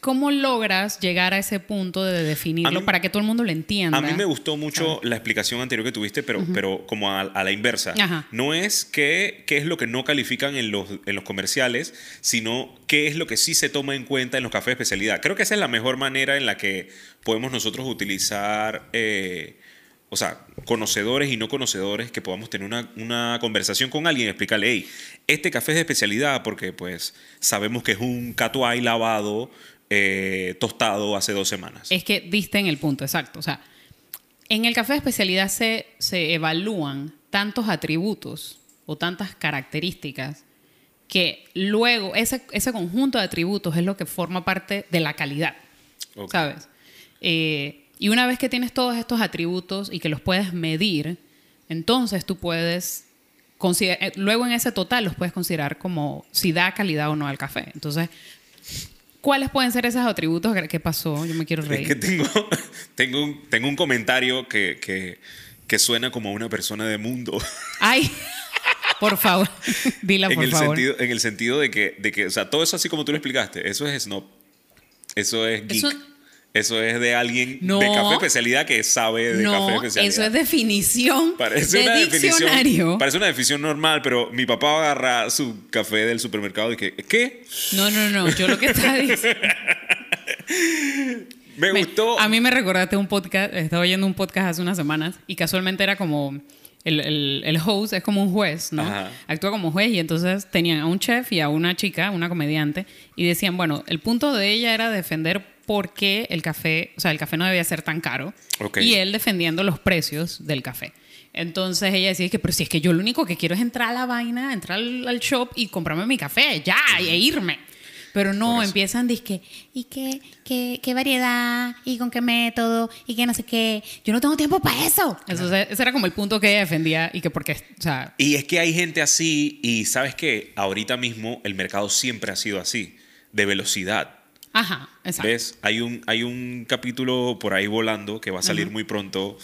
¿cómo 0.00 0.30
logras 0.30 1.00
llegar 1.00 1.34
a 1.34 1.38
ese 1.38 1.60
punto 1.60 2.02
de 2.04 2.22
definirlo 2.22 2.80
mí- 2.80 2.86
para 2.86 3.00
que 3.00 3.10
todo 3.10 3.20
el 3.20 3.26
mundo 3.26 3.44
lo 3.44 3.50
entienda? 3.50 3.98
A 3.98 4.00
mí 4.00 4.12
me 4.16 4.24
gustó 4.24 4.56
mucho 4.56 5.00
la 5.02 5.16
explicación 5.16 5.60
anterior 5.60 5.84
que 5.84 5.92
tuviste, 5.92 6.22
pero, 6.22 6.44
pero 6.54 6.86
como 6.86 7.10
a, 7.10 7.20
a 7.20 7.44
la 7.44 7.50
inversa. 7.52 7.94
Ajá. 8.00 8.26
No 8.32 8.54
es 8.54 8.84
qué, 8.84 9.44
qué 9.46 9.58
es 9.58 9.66
lo 9.66 9.76
que 9.76 9.86
no 9.86 10.04
califican 10.04 10.56
en 10.56 10.70
los, 10.70 10.88
en 11.04 11.14
los 11.14 11.24
comerciales, 11.24 11.94
sino 12.22 12.74
qué 12.86 13.06
es 13.06 13.16
lo 13.16 13.26
que 13.26 13.36
sí 13.36 13.54
se 13.54 13.68
toma 13.68 13.94
en 13.94 14.04
cuenta 14.04 14.36
en 14.38 14.42
los 14.42 14.52
cafés 14.52 14.66
de 14.66 14.72
especialidad. 14.72 15.20
Creo 15.20 15.36
que 15.36 15.42
esa 15.42 15.54
es 15.54 15.60
la 15.60 15.68
mejor 15.68 15.96
manera 15.98 16.36
en 16.36 16.46
la 16.46 16.56
que 16.56 16.88
podemos 17.22 17.52
nosotros 17.52 17.86
utilizar, 17.86 18.88
eh, 18.92 19.59
o 20.10 20.16
sea, 20.16 20.44
conocedores 20.64 21.30
y 21.30 21.36
no 21.36 21.48
conocedores, 21.48 22.10
que 22.10 22.20
podamos 22.20 22.50
tener 22.50 22.66
una, 22.66 22.90
una 22.96 23.38
conversación 23.40 23.90
con 23.90 24.06
alguien 24.06 24.26
y 24.26 24.30
explicarle, 24.30 24.70
hey, 24.70 24.88
este 25.26 25.50
café 25.50 25.72
es 25.72 25.76
de 25.76 25.80
especialidad 25.80 26.42
porque 26.42 26.72
pues 26.72 27.14
sabemos 27.38 27.82
que 27.82 27.92
es 27.92 27.98
un 27.98 28.32
catuay 28.34 28.80
lavado, 28.80 29.50
eh, 29.88 30.56
tostado 30.60 31.16
hace 31.16 31.32
dos 31.32 31.48
semanas. 31.48 31.90
Es 31.90 32.04
que 32.04 32.20
diste 32.20 32.58
en 32.58 32.66
el 32.66 32.78
punto, 32.78 33.04
exacto. 33.04 33.38
O 33.38 33.42
sea, 33.42 33.62
en 34.48 34.64
el 34.64 34.74
café 34.74 34.92
de 34.94 34.98
especialidad 34.98 35.48
se, 35.48 35.86
se 35.98 36.34
evalúan 36.34 37.14
tantos 37.30 37.68
atributos 37.68 38.58
o 38.86 38.96
tantas 38.96 39.34
características 39.36 40.44
que 41.06 41.44
luego 41.54 42.14
ese, 42.14 42.42
ese 42.52 42.72
conjunto 42.72 43.18
de 43.18 43.24
atributos 43.24 43.76
es 43.76 43.84
lo 43.84 43.96
que 43.96 44.06
forma 44.06 44.44
parte 44.44 44.86
de 44.90 45.00
la 45.00 45.14
calidad. 45.14 45.56
¿sabes? 46.30 46.68
Eh, 47.20 47.86
y 48.00 48.08
una 48.08 48.26
vez 48.26 48.38
que 48.38 48.48
tienes 48.48 48.72
todos 48.74 48.96
estos 48.96 49.20
atributos 49.20 49.90
y 49.92 50.00
que 50.00 50.08
los 50.08 50.20
puedes 50.20 50.52
medir, 50.52 51.18
entonces 51.68 52.26
tú 52.26 52.36
puedes 52.36 53.04
eh, 53.80 54.12
luego 54.16 54.46
en 54.46 54.52
ese 54.52 54.72
total 54.72 55.04
los 55.04 55.14
puedes 55.14 55.32
considerar 55.34 55.78
como 55.78 56.24
si 56.32 56.50
da 56.50 56.72
calidad 56.72 57.10
o 57.10 57.16
no 57.16 57.28
al 57.28 57.38
café. 57.38 57.70
Entonces, 57.74 58.08
¿Cuáles 59.20 59.50
pueden 59.50 59.70
ser 59.70 59.84
esos 59.84 60.00
atributos? 60.06 60.56
¿Qué 60.68 60.80
pasó? 60.80 61.26
Yo 61.26 61.34
me 61.34 61.44
quiero 61.44 61.62
reír. 61.62 61.82
Es 61.82 61.88
que 61.88 61.94
tengo, 61.94 62.24
tengo, 62.94 63.22
un, 63.22 63.50
tengo 63.50 63.68
un 63.68 63.76
comentario 63.76 64.48
que, 64.48 64.78
que, 64.80 65.18
que 65.66 65.78
suena 65.78 66.10
como 66.10 66.32
una 66.32 66.48
persona 66.48 66.86
de 66.86 66.96
mundo. 66.96 67.38
Ay, 67.80 68.10
por 68.98 69.18
favor, 69.18 69.46
dila 70.00 70.28
en 70.28 70.34
por 70.34 70.44
el 70.44 70.50
favor. 70.52 70.76
Sentido, 70.76 70.96
en 70.98 71.10
el 71.10 71.20
sentido 71.20 71.60
de 71.60 71.70
que, 71.70 71.96
de 71.98 72.12
que, 72.12 72.26
o 72.26 72.30
sea, 72.30 72.48
todo 72.48 72.62
eso 72.62 72.76
así 72.76 72.88
como 72.88 73.04
tú 73.04 73.12
lo 73.12 73.18
explicaste, 73.18 73.68
eso 73.68 73.86
es 73.86 74.04
snob. 74.04 74.24
Eso 75.14 75.46
es 75.46 75.68
geek. 75.68 75.84
Eso- 75.84 76.09
Eso, 76.52 76.82
es 76.82 76.98
de 76.98 77.14
alguien 77.14 77.58
No. 77.62 77.78
de 77.78 77.86
café 77.86 78.14
especialidad 78.14 78.66
que 78.66 78.82
sabe 78.82 79.34
de 79.36 79.44
café 79.44 79.74
especialidad. 79.76 80.12
eso 80.12 80.24
es 80.24 80.32
definición 80.32 81.34
Parece 81.38 81.78
de 81.78 81.84
una 81.84 81.94
diccionario. 81.94 82.50
definición. 82.56 82.98
Parece 82.98 83.16
una 83.18 83.26
definición 83.26 83.62
normal, 83.62 84.02
pero 84.02 84.30
mi 84.32 84.46
papá 84.46 84.66
va 84.66 84.78
a 84.78 84.82
agarrar 84.86 85.30
su 85.30 85.68
café 85.70 85.98
del 86.06 86.18
supermercado 86.18 86.72
y 86.72 86.76
que, 86.76 86.92
¿qué? 86.94 87.44
No, 87.72 87.88
no, 87.92 88.10
no. 88.10 88.28
Yo 88.30 88.48
lo 88.48 88.58
que 88.58 88.66
estaba 88.70 88.96
diciendo. 88.98 89.40
Me, 91.56 91.72
Me- 91.72 91.80
gustó. 91.84 92.18
A 92.18 92.28
mí 92.28 92.40
me 92.40 92.50
recordaste 92.50 92.96
un 92.96 93.06
podcast, 93.06 93.52
estaba 93.54 93.82
oyendo 93.82 94.06
un 94.06 94.14
podcast 94.14 94.48
hace 94.50 94.62
unas 94.62 94.76
semanas 94.76 95.16
y 95.26 95.36
casualmente 95.36 95.82
era 95.82 95.96
como 95.96 96.40
el, 96.84 97.00
el- 97.00 97.42
el 97.44 97.58
host 97.64 97.92
es 97.92 98.02
como 98.02 98.22
un 98.22 98.32
juez, 98.32 98.72
¿no? 98.72 98.82
Ajá. 98.82 99.10
Actúa 99.26 99.50
como 99.50 99.70
juez 99.70 99.90
y 99.90 99.98
entonces 99.98 100.46
tenían 100.50 100.80
a 100.80 100.86
un 100.86 100.98
chef 100.98 101.30
y 101.32 101.40
a 101.40 101.48
una 101.48 101.76
chica, 101.76 102.10
una 102.10 102.28
comediante, 102.28 102.86
y 103.16 103.26
decían, 103.26 103.56
bueno, 103.56 103.84
el 103.86 103.98
punto 104.00 104.32
de 104.32 104.50
ella 104.50 104.72
era 104.74 104.90
defender 104.90 105.44
por 105.70 105.94
qué 105.94 106.26
el 106.30 106.42
café, 106.42 106.90
o 106.96 107.00
sea, 107.00 107.12
el 107.12 107.18
café 107.18 107.36
no 107.36 107.44
debía 107.44 107.62
ser 107.62 107.82
tan 107.82 108.00
caro 108.00 108.34
y 108.80 108.94
él 108.94 109.12
defendiendo 109.12 109.62
los 109.62 109.78
precios 109.78 110.44
del 110.44 110.64
café. 110.64 110.92
Entonces 111.32 111.94
ella 111.94 112.08
decía 112.08 112.28
que, 112.28 112.40
pero 112.40 112.52
si 112.52 112.64
es 112.64 112.68
que 112.68 112.80
yo 112.80 112.92
lo 112.92 112.98
único 112.98 113.24
que 113.24 113.36
quiero 113.36 113.54
es 113.54 113.60
entrar 113.60 113.90
a 113.90 113.92
la 113.92 114.04
vaina, 114.04 114.52
entrar 114.52 114.80
al, 114.80 115.06
al 115.06 115.20
shop 115.20 115.50
y 115.54 115.68
comprarme 115.68 116.06
mi 116.06 116.18
café, 116.18 116.60
ya, 116.64 116.76
e 116.98 117.16
irme. 117.16 117.60
Pero 118.12 118.32
no, 118.32 118.64
empiezan, 118.64 119.06
dizque, 119.06 119.42
¿y 119.72 119.84
qué, 119.84 120.20
qué, 120.42 120.80
qué 120.82 120.92
variedad? 120.92 121.76
¿Y 121.84 121.98
con 121.98 122.10
qué 122.10 122.20
método? 122.20 122.90
¿Y 123.06 123.14
qué 123.14 123.24
no 123.24 123.32
sé 123.32 123.44
qué? 123.44 123.84
Yo 124.04 124.12
no 124.12 124.20
tengo 124.20 124.36
tiempo 124.36 124.58
para 124.58 124.84
eso. 124.84 125.16
Entonces, 125.28 125.68
ese 125.70 125.82
era 125.82 125.92
como 125.92 126.06
el 126.06 126.12
punto 126.12 126.40
que 126.40 126.50
ella 126.50 126.58
defendía 126.58 127.12
y 127.12 127.20
que 127.20 127.30
porque, 127.30 127.52
o 127.52 127.80
sea, 127.80 128.12
Y 128.18 128.34
es 128.34 128.42
que 128.42 128.58
hay 128.58 128.74
gente 128.74 129.02
así 129.02 129.60
y 129.62 129.84
sabes 129.84 130.16
que 130.16 130.52
ahorita 130.56 130.96
mismo 130.96 131.40
el 131.44 131.54
mercado 131.54 131.88
siempre 131.90 132.32
ha 132.32 132.36
sido 132.36 132.58
así, 132.58 132.96
de 133.30 133.46
velocidad. 133.46 134.19
Ajá, 134.52 134.88
exacto. 135.04 135.28
¿Ves? 135.28 135.58
Hay 135.62 135.80
un, 135.80 136.02
hay 136.06 136.22
un 136.22 136.64
capítulo 136.68 137.38
por 137.40 137.54
ahí 137.54 137.66
volando 137.66 138.20
que 138.20 138.30
va 138.30 138.40
a 138.40 138.42
salir 138.42 138.70
muy 138.70 138.84
pronto, 138.84 139.38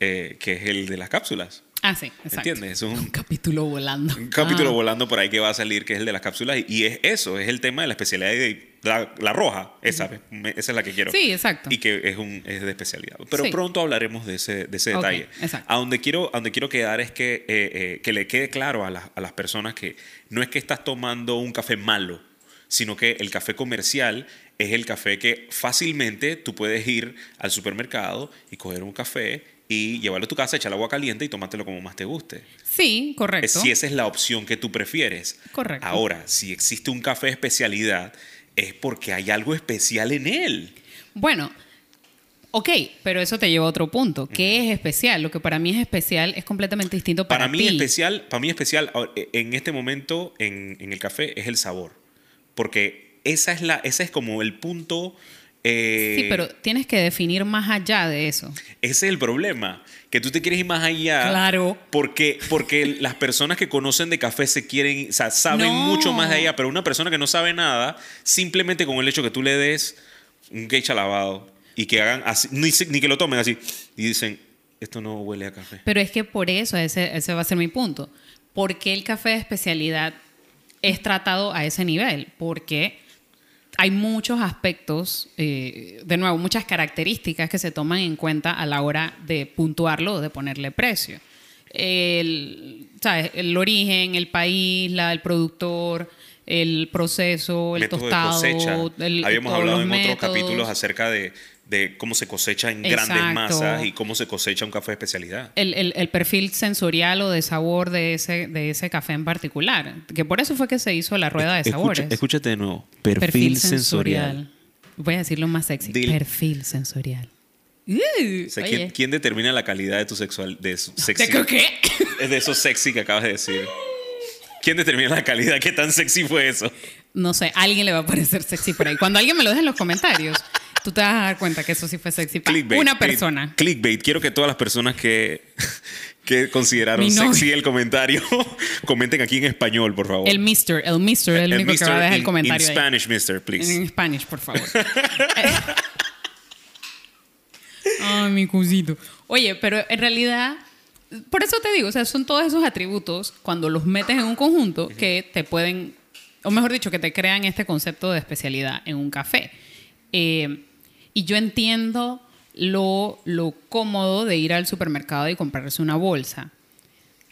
eh, 0.00 0.36
que 0.40 0.52
es 0.54 0.66
el 0.66 0.86
de 0.86 0.96
las 0.96 1.08
cápsulas. 1.08 1.62
Ah, 1.82 1.94
sí, 1.94 2.06
exacto. 2.24 2.36
¿Entiendes? 2.36 2.72
Es 2.72 2.82
un- 2.82 2.90
un 2.98 3.06
capítulo 3.06 3.64
volando. 3.64 4.14
Un 4.14 4.28
capítulo 4.28 4.68
Ah. 4.68 4.72
volando 4.72 5.08
por 5.08 5.18
ahí 5.18 5.30
que 5.30 5.40
va 5.40 5.48
a 5.48 5.54
salir, 5.54 5.86
que 5.86 5.94
es 5.94 6.00
el 6.00 6.04
de 6.04 6.12
las 6.12 6.20
cápsulas. 6.20 6.58
Y, 6.58 6.64
y 6.68 6.84
es 6.84 7.00
eso, 7.02 7.38
es 7.38 7.48
el 7.48 7.62
tema 7.62 7.80
de 7.82 7.88
la 7.88 7.94
especialidad 7.94 8.28
de 8.32 8.76
la, 8.82 9.14
la 9.18 9.32
roja. 9.32 9.72
Esa, 9.80 10.10
me- 10.30 10.50
esa 10.50 10.72
es 10.72 10.76
la 10.76 10.82
que 10.82 10.92
quiero. 10.92 11.10
Sí, 11.10 11.32
exacto. 11.32 11.70
Y 11.72 11.78
que 11.78 12.02
es, 12.04 12.18
un, 12.18 12.42
es 12.44 12.60
de 12.60 12.68
especialidad. 12.68 13.16
Pero 13.30 13.44
Sí. 13.44 13.50
pronto 13.50 13.80
hablaremos 13.80 14.26
de 14.26 14.34
ese, 14.34 14.66
de 14.66 14.76
ese 14.76 14.90
detalle. 14.94 15.28
exacto. 15.40 15.72
A 15.72 15.76
donde 15.76 16.00
quiero, 16.00 16.28
a 16.28 16.32
donde 16.38 16.50
quiero 16.50 16.68
quedar 16.68 17.00
es 17.00 17.12
que, 17.12 17.46
eh, 17.48 17.70
eh, 17.72 18.00
que 18.02 18.12
le 18.12 18.26
quede 18.26 18.50
claro 18.50 18.84
a, 18.84 18.90
las- 18.90 19.10
a 19.14 19.20
las 19.22 19.32
personas 19.32 19.72
que 19.72 19.96
no 20.28 20.42
es 20.42 20.48
que 20.50 20.58
estás 20.58 20.84
tomando 20.84 21.36
un 21.36 21.50
café 21.52 21.78
malo, 21.78 22.20
sino 22.68 22.94
que 22.94 23.12
el 23.20 23.30
café 23.30 23.54
comercial 23.56 24.26
es 24.62 24.72
el 24.72 24.84
café 24.84 25.18
que 25.18 25.46
fácilmente 25.50 26.36
tú 26.36 26.54
puedes 26.54 26.86
ir 26.86 27.14
al 27.38 27.50
supermercado 27.50 28.30
y 28.50 28.56
coger 28.56 28.82
un 28.82 28.92
café 28.92 29.42
y 29.68 30.00
llevarlo 30.00 30.24
a 30.24 30.28
tu 30.28 30.34
casa, 30.34 30.56
echar 30.56 30.72
agua 30.72 30.88
caliente 30.88 31.24
y 31.24 31.28
tomártelo 31.28 31.64
como 31.64 31.80
más 31.80 31.94
te 31.96 32.04
guste. 32.04 32.42
Sí, 32.64 33.14
correcto. 33.16 33.60
Si 33.60 33.70
esa 33.70 33.86
es 33.86 33.92
la 33.92 34.06
opción 34.06 34.44
que 34.44 34.56
tú 34.56 34.70
prefieres. 34.72 35.38
Correcto. 35.52 35.86
Ahora, 35.86 36.22
si 36.26 36.52
existe 36.52 36.90
un 36.90 37.00
café 37.00 37.26
de 37.28 37.32
especialidad, 37.32 38.12
es 38.56 38.74
porque 38.74 39.12
hay 39.12 39.30
algo 39.30 39.54
especial 39.54 40.10
en 40.12 40.26
él. 40.26 40.74
Bueno, 41.14 41.52
ok, 42.50 42.68
pero 43.04 43.20
eso 43.20 43.38
te 43.38 43.48
lleva 43.48 43.66
a 43.66 43.68
otro 43.68 43.90
punto. 43.90 44.26
¿Qué 44.26 44.64
es 44.66 44.72
especial? 44.72 45.22
Lo 45.22 45.30
que 45.30 45.38
para 45.40 45.58
mí 45.60 45.70
es 45.70 45.76
especial 45.78 46.34
es 46.36 46.44
completamente 46.44 46.96
distinto 46.96 47.28
para, 47.28 47.44
Para, 47.44 47.52
mí 47.52 47.58
ti. 47.58 47.68
especial, 47.68 48.26
para 48.28 48.40
mí 48.40 48.48
especial 48.50 48.90
eh, 49.16 49.28
en 49.32 49.54
este 49.54 49.70
momento 49.72 50.34
en, 50.38 50.76
en 50.80 50.92
el 50.92 50.98
café 50.98 51.38
es 51.40 51.46
el 51.46 51.56
sabor, 51.56 51.92
porque 52.56 53.09
esa 53.24 53.52
es 53.52 53.60
la, 53.62 53.76
ese 53.84 54.02
es 54.04 54.10
como 54.10 54.42
el 54.42 54.54
punto. 54.54 55.14
eh, 55.64 56.14
Sí, 56.18 56.26
pero 56.30 56.48
tienes 56.48 56.86
que 56.86 56.96
definir 56.98 57.44
más 57.44 57.68
allá 57.70 58.08
de 58.08 58.28
eso. 58.28 58.52
ese 58.82 59.06
es 59.06 59.10
el 59.12 59.18
problema, 59.18 59.82
que 60.10 60.20
tú 60.20 60.30
te 60.30 60.40
quieres 60.42 60.60
ir 60.60 60.66
más 60.66 60.82
allá. 60.82 61.28
Claro. 61.28 61.76
Porque, 61.90 62.38
porque 62.48 62.86
las 63.00 63.14
personas 63.14 63.56
que 63.56 63.68
conocen 63.68 64.08
de 64.10 64.18
café 64.18 64.46
se 64.46 64.66
quieren, 64.66 65.08
o 65.10 65.12
sea, 65.12 65.30
saben 65.30 65.66
No. 65.68 65.86
mucho 65.86 66.12
más 66.12 66.30
de 66.30 66.36
allá, 66.36 66.56
pero 66.56 66.68
una 66.68 66.82
persona 66.84 67.10
que 67.10 67.18
no 67.18 67.26
sabe 67.26 67.52
nada, 67.52 67.96
simplemente 68.22 68.86
con 68.86 68.96
el 68.96 69.08
hecho 69.08 69.22
que 69.22 69.30
tú 69.30 69.42
le 69.42 69.52
des 69.56 69.96
un 70.50 70.68
geisha 70.68 70.94
lavado 70.94 71.46
y 71.76 71.86
que 71.86 72.00
hagan 72.02 72.22
así, 72.26 72.48
ni 72.50 73.00
que 73.00 73.08
lo 73.08 73.16
tomen 73.18 73.38
así, 73.38 73.56
y 73.96 74.02
dicen, 74.04 74.40
esto 74.80 75.00
no 75.00 75.20
huele 75.20 75.46
a 75.46 75.52
café. 75.52 75.80
Pero 75.84 76.00
es 76.00 76.10
que 76.10 76.24
por 76.24 76.48
eso, 76.50 76.76
ese, 76.78 77.16
ese 77.16 77.34
va 77.34 77.42
a 77.42 77.44
ser 77.44 77.58
mi 77.58 77.68
punto. 77.68 78.10
¿Por 78.54 78.78
qué 78.78 78.92
el 78.94 79.04
café 79.04 79.28
de 79.30 79.36
especialidad 79.36 80.14
es 80.82 81.02
tratado 81.02 81.52
a 81.54 81.64
ese 81.66 81.84
nivel? 81.84 82.28
Porque 82.38 82.98
hay 83.80 83.90
muchos 83.90 84.42
aspectos, 84.42 85.30
eh, 85.38 86.02
de 86.04 86.16
nuevo, 86.18 86.36
muchas 86.36 86.66
características 86.66 87.48
que 87.48 87.58
se 87.58 87.70
toman 87.70 88.00
en 88.00 88.14
cuenta 88.14 88.52
a 88.52 88.66
la 88.66 88.82
hora 88.82 89.16
de 89.24 89.46
puntuarlo 89.46 90.16
o 90.16 90.20
de 90.20 90.28
ponerle 90.28 90.70
precio. 90.70 91.18
El, 91.70 92.90
¿sabes? 93.00 93.30
el 93.32 93.56
origen, 93.56 94.16
el 94.16 94.28
país, 94.28 94.92
la, 94.92 95.12
el 95.12 95.22
productor, 95.22 96.10
el 96.50 96.88
proceso, 96.92 97.76
el 97.76 97.82
Método 97.82 98.00
tostado. 98.00 98.40
de 98.42 98.52
cosecha. 98.52 98.76
el- 99.06 99.24
Habíamos 99.24 99.54
hablado 99.54 99.82
en 99.82 99.90
otros 99.90 100.00
métodos. 100.08 100.18
capítulos 100.18 100.68
acerca 100.68 101.08
de, 101.10 101.32
de 101.68 101.96
cómo 101.96 102.14
se 102.16 102.26
cosecha 102.26 102.70
en 102.72 102.82
grandes 102.82 103.16
Exacto. 103.16 103.34
masas 103.34 103.84
y 103.84 103.92
cómo 103.92 104.14
se 104.16 104.26
cosecha 104.26 104.64
un 104.64 104.70
café 104.72 104.88
de 104.90 104.94
especialidad. 104.94 105.52
el, 105.54 105.72
el- 105.74 105.92
el 105.96 106.08
perfil 106.08 106.50
sensorial 106.50 107.22
o 107.22 107.30
de 107.30 107.42
sabor 107.42 107.90
de 107.90 108.14
ese, 108.14 108.48
de 108.48 108.70
ese 108.70 108.90
café 108.90 109.12
en 109.12 109.24
particular. 109.24 109.94
Que 110.14 110.24
por 110.24 110.40
eso 110.40 110.56
fue 110.56 110.66
que 110.66 110.78
se 110.80 110.92
hizo 110.94 111.16
la 111.18 111.30
rueda 111.30 111.56
de 111.56 111.70
sabores. 111.70 112.06
escúchate 112.10 112.48
de 112.50 112.56
nuevo. 112.56 112.86
Voy 114.96 115.14
a 115.14 115.18
decirlo 115.18 115.48
más 115.48 115.66
sexy. 115.66 115.92
Dil- 115.92 116.10
Perfil 116.10 116.64
sensorial. 116.64 117.28
Uh, 117.86 118.46
O 118.46 118.50
sea. 118.50 118.64
¿quién, 118.64 118.90
quién 118.90 119.10
determina 119.10 119.50
la 119.52 119.64
calidad 119.64 119.98
de 119.98 120.04
tu 120.04 120.14
sexual, 120.14 120.58
de 120.60 120.76
su 120.76 120.92
sexy? 120.96 121.26
¿De 121.26 121.46
qué? 121.46 121.64
Es 122.20 122.30
de 122.30 122.36
eso 122.36 122.54
sexy 122.54 122.92
que 122.92 123.00
acabas 123.00 123.22
de 123.24 123.30
decir. 123.32 123.62
¿Quién 124.62 124.76
determina 124.76 125.08
la 125.08 125.24
calidad? 125.24 125.58
¿Qué 125.58 125.72
tan 125.72 125.92
sexy 125.92 126.24
fue 126.24 126.48
eso? 126.48 126.70
No 127.14 127.34
sé, 127.34 127.52
a 127.54 127.62
alguien 127.62 127.86
le 127.86 127.92
va 127.92 128.00
a 128.00 128.06
parecer 128.06 128.42
sexy 128.42 128.72
por 128.72 128.88
ahí. 128.88 128.96
Cuando 128.96 129.18
alguien 129.18 129.36
me 129.36 129.42
lo 129.42 129.50
deje 129.50 129.60
en 129.60 129.66
los 129.66 129.76
comentarios, 129.76 130.36
tú 130.84 130.92
te 130.92 131.00
vas 131.00 131.14
a 131.14 131.20
dar 131.20 131.38
cuenta 131.38 131.64
que 131.64 131.72
eso 131.72 131.88
sí 131.88 131.98
fue 131.98 132.12
sexy 132.12 132.40
para 132.40 132.54
Clickbait. 132.54 132.80
una 132.80 132.98
persona. 132.98 133.54
Clickbait. 133.56 134.02
Quiero 134.02 134.20
que 134.20 134.30
todas 134.30 134.48
las 134.48 134.56
personas 134.56 134.94
que, 134.94 135.42
que 136.24 136.50
consideraron 136.50 137.10
sexy 137.10 137.50
el 137.50 137.62
comentario 137.62 138.22
comenten 138.84 139.22
aquí 139.22 139.38
en 139.38 139.44
español, 139.44 139.94
por 139.94 140.06
favor. 140.06 140.28
El 140.28 140.38
mister, 140.38 140.82
el 140.84 140.98
mister, 141.00 141.36
el, 141.36 141.52
único 141.54 141.72
que 141.72 141.84
va 141.84 141.96
a 141.96 142.00
dejar 142.00 142.14
el 142.18 142.22
comentario 142.22 142.66
ahí. 142.66 142.74
Spanish, 142.74 143.08
mister, 143.08 143.42
please. 143.42 143.74
En 143.74 143.88
Spanish, 143.88 144.26
por 144.26 144.38
favor. 144.38 144.62
Ay, 148.02 148.30
mi 148.30 148.46
cosito. 148.46 148.96
Oye, 149.26 149.54
pero 149.54 149.84
en 149.88 149.98
realidad, 149.98 150.56
por 151.30 151.42
eso 151.42 151.56
te 151.62 151.72
digo, 151.72 151.88
o 151.88 151.92
sea, 151.92 152.04
son 152.04 152.24
todos 152.24 152.46
esos 152.46 152.64
atributos, 152.64 153.32
cuando 153.42 153.68
los 153.68 153.84
metes 153.84 154.16
en 154.16 154.24
un 154.24 154.36
conjunto, 154.36 154.88
que 154.88 155.28
te 155.32 155.44
pueden, 155.44 155.94
o 156.44 156.50
mejor 156.50 156.72
dicho, 156.72 156.90
que 156.90 156.98
te 156.98 157.12
crean 157.12 157.44
este 157.44 157.64
concepto 157.66 158.12
de 158.12 158.18
especialidad 158.18 158.82
en 158.84 158.96
un 158.96 159.10
café. 159.10 159.50
Eh, 160.12 160.64
y 161.12 161.24
yo 161.24 161.36
entiendo 161.36 162.22
lo, 162.54 163.20
lo 163.24 163.54
cómodo 163.68 164.24
de 164.24 164.36
ir 164.36 164.52
al 164.52 164.66
supermercado 164.66 165.28
y 165.28 165.36
comprarse 165.36 165.82
una 165.82 165.96
bolsa. 165.96 166.50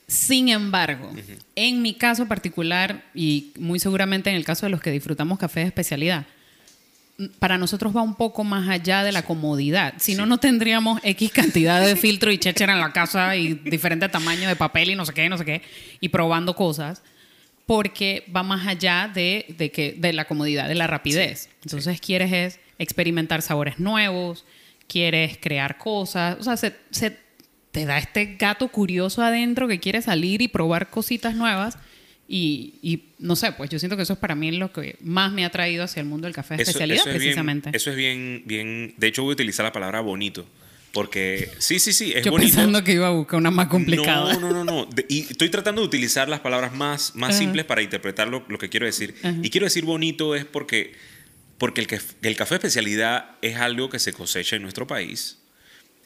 Sin 0.08 0.48
embargo, 0.48 1.12
en 1.54 1.82
mi 1.82 1.94
caso 1.94 2.26
particular, 2.26 3.04
y 3.14 3.52
muy 3.58 3.78
seguramente 3.78 4.30
en 4.30 4.36
el 4.36 4.44
caso 4.44 4.66
de 4.66 4.70
los 4.70 4.80
que 4.80 4.90
disfrutamos 4.90 5.38
café 5.38 5.60
de 5.60 5.66
especialidad, 5.66 6.26
para 7.38 7.58
nosotros 7.58 7.96
va 7.96 8.02
un 8.02 8.14
poco 8.14 8.44
más 8.44 8.68
allá 8.68 9.02
de 9.02 9.10
la 9.10 9.22
comodidad. 9.22 9.94
Si 9.98 10.14
no, 10.14 10.24
no 10.26 10.38
tendríamos 10.38 11.00
X 11.02 11.32
cantidad 11.32 11.84
de 11.84 11.96
filtro 11.96 12.30
y 12.30 12.38
checher 12.38 12.70
en 12.70 12.78
la 12.78 12.92
casa 12.92 13.34
y 13.36 13.54
diferente 13.54 14.08
tamaño 14.08 14.48
de 14.48 14.56
papel 14.56 14.90
y 14.90 14.94
no 14.94 15.04
sé 15.04 15.12
qué, 15.12 15.28
no 15.28 15.36
sé 15.36 15.44
qué, 15.44 15.62
y 16.00 16.10
probando 16.10 16.54
cosas, 16.54 17.02
porque 17.66 18.24
va 18.34 18.42
más 18.42 18.66
allá 18.66 19.10
de, 19.12 19.46
de 19.58 19.70
que, 19.70 19.94
de 19.98 20.12
la 20.12 20.26
comodidad, 20.26 20.68
de 20.68 20.76
la 20.76 20.86
rapidez. 20.86 21.50
Entonces 21.64 22.00
quieres 22.00 22.32
es 22.32 22.60
experimentar 22.78 23.42
sabores 23.42 23.80
nuevos, 23.80 24.44
quieres 24.86 25.38
crear 25.38 25.76
cosas, 25.76 26.36
o 26.38 26.44
sea, 26.44 26.56
se, 26.56 26.76
se 26.90 27.18
te 27.72 27.84
da 27.84 27.98
este 27.98 28.36
gato 28.36 28.68
curioso 28.68 29.22
adentro 29.22 29.66
que 29.66 29.80
quiere 29.80 30.02
salir 30.02 30.40
y 30.40 30.48
probar 30.48 30.88
cositas 30.88 31.34
nuevas. 31.34 31.78
Y, 32.30 32.74
y 32.82 33.04
no 33.18 33.36
sé, 33.36 33.52
pues 33.52 33.70
yo 33.70 33.78
siento 33.78 33.96
que 33.96 34.02
eso 34.02 34.12
es 34.12 34.18
para 34.18 34.34
mí 34.34 34.52
lo 34.52 34.70
que 34.70 34.96
más 35.00 35.32
me 35.32 35.46
ha 35.46 35.50
traído 35.50 35.82
hacia 35.84 36.00
el 36.00 36.06
mundo 36.06 36.26
del 36.26 36.34
café 36.34 36.56
de 36.56 36.62
especialidad, 36.62 36.98
es 36.98 37.04
bien- 37.06 37.16
precisamente. 37.16 37.70
eso 37.72 37.90
es 37.90 37.96
bien, 37.96 38.42
bien. 38.44 38.94
De 38.98 39.06
hecho, 39.06 39.22
voy 39.22 39.32
a 39.32 39.34
utilizar 39.34 39.64
la 39.64 39.72
palabra 39.72 40.00
bonito. 40.00 40.46
Porque 40.92 41.50
sí, 41.58 41.78
sí, 41.78 41.92
sí, 41.92 42.12
es 42.14 42.24
yo 42.24 42.30
bonito. 42.30 42.48
pensando 42.54 42.82
que 42.82 42.92
iba 42.92 43.06
a 43.06 43.10
buscar 43.10 43.38
una 43.38 43.50
más 43.50 43.68
complicada. 43.68 44.32
No, 44.34 44.40
no, 44.40 44.52
no, 44.52 44.64
no. 44.64 44.86
De- 44.86 45.04
y 45.08 45.20
estoy 45.20 45.50
tratando 45.50 45.82
de 45.82 45.86
utilizar 45.86 46.28
las 46.28 46.40
palabras 46.40 46.74
más, 46.74 47.14
más 47.14 47.30
Ajá. 47.30 47.38
simples 47.38 47.64
para 47.66 47.82
interpretar 47.82 48.28
lo, 48.28 48.44
lo 48.48 48.58
que 48.58 48.68
quiero 48.70 48.86
decir. 48.86 49.14
Ajá. 49.22 49.34
Y 49.42 49.50
quiero 49.50 49.66
decir 49.66 49.84
bonito 49.84 50.34
es 50.34 50.44
porque 50.44 50.94
Porque 51.58 51.80
el, 51.82 51.86
que- 51.88 52.00
el 52.22 52.36
café 52.36 52.54
especialidad 52.54 53.32
es 53.42 53.56
algo 53.56 53.90
que 53.90 53.98
se 53.98 54.12
cosecha 54.12 54.56
en 54.56 54.62
nuestro 54.62 54.86
país 54.86 55.38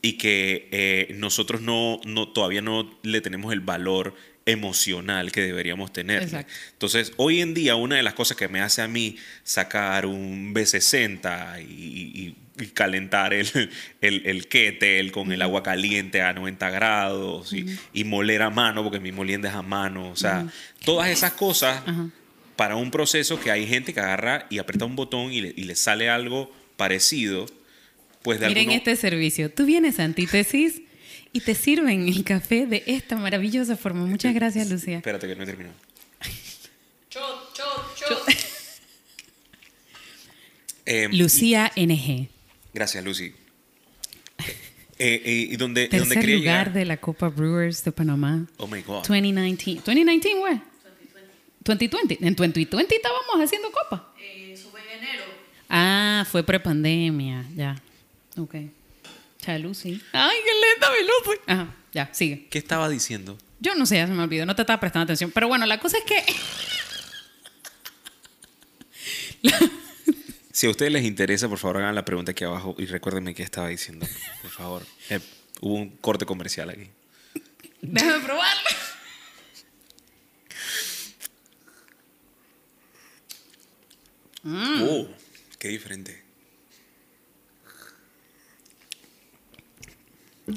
y 0.02 0.14
que 0.14 0.68
eh, 0.72 1.14
nosotros 1.16 1.60
no, 1.62 2.00
no, 2.04 2.28
todavía 2.28 2.60
no 2.62 2.98
le 3.02 3.20
tenemos 3.20 3.52
el 3.52 3.60
valor 3.60 4.14
emocional 4.46 5.30
que 5.32 5.40
deberíamos 5.42 5.92
tener. 5.92 6.22
Exacto. 6.22 6.52
Entonces, 6.72 7.12
hoy 7.16 7.40
en 7.40 7.54
día, 7.54 7.76
una 7.76 7.96
de 7.96 8.02
las 8.02 8.14
cosas 8.14 8.36
que 8.36 8.48
me 8.48 8.60
hace 8.60 8.82
a 8.82 8.88
mí 8.88 9.16
sacar 9.44 10.06
un 10.06 10.52
B60 10.54 11.62
y, 11.62 11.72
y- 11.72 12.36
y 12.60 12.66
calentar 12.66 13.32
el, 13.32 13.48
el, 14.02 15.10
con 15.10 15.32
el 15.32 15.40
agua 15.40 15.62
caliente 15.62 16.20
a 16.20 16.32
90 16.34 16.70
grados 16.70 17.52
y, 17.54 17.64
y 17.94 18.04
moler 18.04 18.42
a 18.42 18.50
mano, 18.50 18.82
porque 18.84 19.00
mi 19.00 19.10
molienda 19.10 19.48
es 19.48 19.54
a 19.54 19.62
mano, 19.62 20.10
o 20.10 20.16
sea, 20.16 20.46
todas 20.84 21.08
esas 21.08 21.32
cosas 21.32 21.82
para 22.54 22.76
un 22.76 22.90
proceso 22.90 23.40
que 23.40 23.50
hay 23.50 23.66
gente 23.66 23.94
que 23.94 24.00
agarra 24.00 24.46
y 24.50 24.58
aprieta 24.58 24.84
un 24.84 24.96
botón 24.96 25.32
y 25.32 25.40
le, 25.40 25.74
sale 25.74 26.10
algo 26.10 26.54
parecido, 26.76 27.46
pues 28.22 28.38
de 28.38 28.48
Miren 28.48 28.64
alguno- 28.68 28.76
este 28.76 28.96
servicio. 28.96 29.50
Tú 29.50 29.64
vienes 29.64 29.98
a 29.98 30.04
Antítesis 30.04 30.82
y 31.32 31.40
te 31.40 31.54
sirven 31.54 32.08
el 32.08 32.24
café 32.24 32.66
de 32.66 32.82
esta 32.86 33.16
maravillosa 33.16 33.76
forma. 33.76 34.04
Muchas 34.06 34.34
gracias, 34.34 34.70
Lucía. 34.70 34.98
Espérate 34.98 35.26
que 35.26 35.36
no 35.36 35.42
he 35.42 35.46
terminado. 35.46 35.74
Eh, 40.84 41.08
Lucía 41.12 41.70
NG. 41.76 42.28
Gracias, 42.74 43.04
Lucy. 43.04 43.32
Eh, 44.98 45.22
eh, 45.24 45.46
y 45.50 45.56
donde, 45.56 45.88
donde 45.88 45.88
Tercer 45.88 46.20
quería 46.20 46.36
lugar 46.36 46.58
llegar. 46.66 46.72
de 46.72 46.84
la 46.84 46.96
Copa 46.96 47.28
Brewers 47.28 47.82
de 47.84 47.92
Panamá. 47.92 48.46
Oh 48.58 48.66
my 48.66 48.82
God. 48.82 49.06
2019. 49.06 49.82
2019, 49.84 50.40
güey. 50.40 50.60
2020. 51.64 52.18
En 52.20 52.34
2020 52.34 52.94
estábamos 52.96 53.36
haciendo 53.40 53.70
copa. 53.70 54.12
Ah, 55.68 56.26
fue 56.30 56.42
prepandemia. 56.44 57.46
Ya. 57.56 57.80
Ok. 58.36 58.56
Chao, 59.42 59.58
Lucy. 59.58 60.00
Ay, 60.12 60.36
qué 60.44 60.50
lenta 60.70 60.88
mi 60.90 61.02
Lucy. 61.02 61.40
Ajá, 61.48 61.74
ya, 61.92 62.08
sigue. 62.14 62.46
¿Qué 62.48 62.58
estaba 62.58 62.88
diciendo? 62.88 63.36
Yo 63.58 63.74
no 63.74 63.86
sé, 63.86 63.96
ya 63.96 64.06
se 64.06 64.12
me 64.12 64.22
olvidó, 64.22 64.46
no 64.46 64.54
te 64.54 64.62
estaba 64.62 64.78
prestando 64.78 65.04
atención. 65.04 65.32
Pero 65.32 65.48
bueno, 65.48 65.66
la 65.66 65.78
cosa 65.78 65.98
es 65.98 66.04
que. 66.04 66.24
Si 70.54 70.66
a 70.66 70.70
ustedes 70.70 70.92
les 70.92 71.04
interesa, 71.04 71.48
por 71.48 71.58
favor 71.58 71.78
hagan 71.78 71.94
la 71.94 72.04
pregunta 72.04 72.32
aquí 72.32 72.44
abajo 72.44 72.76
y 72.78 72.84
recuérdenme 72.84 73.34
qué 73.34 73.42
estaba 73.42 73.68
diciendo. 73.68 74.06
Por 74.42 74.50
favor. 74.50 74.86
Eh, 75.08 75.18
hubo 75.62 75.74
un 75.76 75.96
corte 75.96 76.26
comercial 76.26 76.68
aquí. 76.68 76.90
Déjame 77.80 78.22
probarlo. 78.22 78.70
Mm. 84.42 84.82
Oh, 84.82 85.08
qué 85.58 85.68
diferente. 85.68 86.22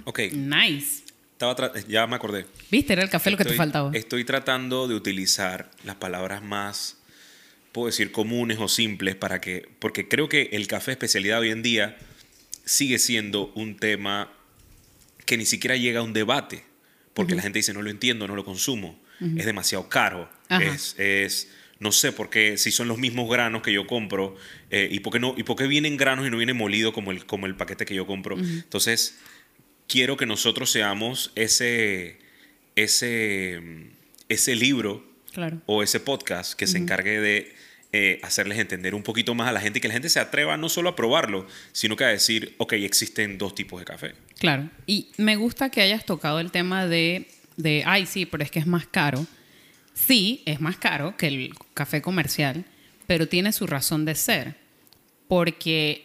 Ok, 0.05 0.19
Nice. 0.33 1.03
estaba 1.33 1.55
tra- 1.55 1.85
ya 1.87 2.05
me 2.07 2.15
acordé. 2.15 2.45
¿Viste? 2.71 2.93
Era 2.93 3.03
el 3.03 3.09
café 3.09 3.31
lo 3.31 3.37
que 3.37 3.43
te 3.43 3.49
Estoy- 3.49 3.57
faltaba. 3.57 3.91
Estoy 3.93 4.23
tratando 4.25 4.87
de 4.87 4.95
utilizar 4.95 5.71
las 5.83 5.95
palabras 5.95 6.43
más, 6.43 6.97
puedo 7.71 7.87
decir, 7.87 8.11
comunes 8.11 8.57
o 8.59 8.67
simples 8.67 9.15
para 9.15 9.41
que, 9.41 9.67
porque 9.79 10.07
creo 10.07 10.29
que 10.29 10.49
el 10.53 10.67
café 10.67 10.91
especialidad 10.91 11.39
hoy 11.41 11.51
en 11.51 11.61
día 11.63 11.97
sigue 12.63 12.99
siendo 12.99 13.51
un 13.55 13.77
tema 13.77 14.31
que 15.25 15.37
ni 15.37 15.45
siquiera 15.45 15.75
llega 15.75 15.99
a 15.99 16.03
un 16.03 16.13
debate, 16.13 16.63
porque 17.13 17.35
la 17.35 17.41
gente 17.41 17.59
dice 17.59 17.73
no 17.73 17.81
lo 17.81 17.89
entiendo, 17.89 18.27
no 18.27 18.35
lo 18.35 18.45
consumo, 18.45 18.99
es 19.37 19.45
demasiado 19.45 19.87
caro, 19.89 20.29
es, 20.49 20.95
es- 20.97 21.49
no 21.79 21.91
sé 21.91 22.13
por 22.13 22.29
qué, 22.29 22.57
si 22.57 22.71
son 22.71 22.87
los 22.87 22.97
mismos 22.97 23.29
granos 23.29 23.61
que 23.61 23.73
yo 23.73 23.85
compro 23.85 24.35
eh, 24.71 24.87
y 24.89 25.01
por 25.01 25.11
qué 25.11 25.19
no 25.19 25.33
y 25.37 25.43
por 25.43 25.57
qué 25.57 25.67
vienen 25.67 25.97
granos 25.97 26.25
y 26.25 26.29
no 26.29 26.37
viene 26.37 26.53
molido 26.53 26.93
como 26.93 27.11
el 27.11 27.25
como 27.25 27.45
el 27.47 27.55
paquete 27.55 27.85
que 27.85 27.93
yo 27.93 28.07
compro. 28.07 28.37
Entonces 28.39 29.17
quiero 29.87 30.17
que 30.17 30.25
nosotros 30.25 30.71
seamos 30.71 31.31
ese 31.35 32.17
ese 32.75 33.61
ese 34.29 34.55
libro 34.55 35.03
Claro. 35.33 35.61
o 35.65 35.83
ese 35.83 35.99
podcast 35.99 36.53
que 36.53 36.65
se 36.65 36.77
encargue 36.77 37.19
de 37.19 37.53
eh, 37.91 38.19
hacerles 38.23 38.57
entender 38.57 38.95
un 38.95 39.03
poquito 39.03 39.35
más 39.35 39.49
a 39.49 39.51
la 39.51 39.59
gente 39.59 39.79
y 39.79 39.81
que 39.81 39.89
la 39.89 39.93
gente 39.93 40.07
se 40.09 40.19
atreva 40.21 40.55
no 40.55 40.69
solo 40.69 40.89
a 40.89 40.95
probarlo, 40.95 41.45
sino 41.73 41.97
que 41.97 42.05
a 42.05 42.07
decir, 42.07 42.55
ok, 42.57 42.71
existen 42.73 43.37
dos 43.37 43.53
tipos 43.53 43.79
de 43.79 43.85
café. 43.85 44.15
Claro. 44.39 44.69
Y 44.85 45.09
me 45.17 45.35
gusta 45.35 45.69
que 45.69 45.81
hayas 45.81 46.05
tocado 46.05 46.39
el 46.39 46.51
tema 46.51 46.87
de, 46.87 47.27
de, 47.57 47.83
ay, 47.85 48.05
sí, 48.05 48.25
pero 48.25 48.43
es 48.43 48.51
que 48.51 48.59
es 48.59 48.65
más 48.67 48.87
caro. 48.87 49.25
Sí, 49.93 50.41
es 50.45 50.61
más 50.61 50.77
caro 50.77 51.15
que 51.17 51.27
el 51.27 51.53
café 51.73 52.01
comercial, 52.01 52.63
pero 53.05 53.27
tiene 53.27 53.51
su 53.51 53.67
razón 53.67 54.05
de 54.05 54.15
ser. 54.15 54.55
Porque 55.27 56.04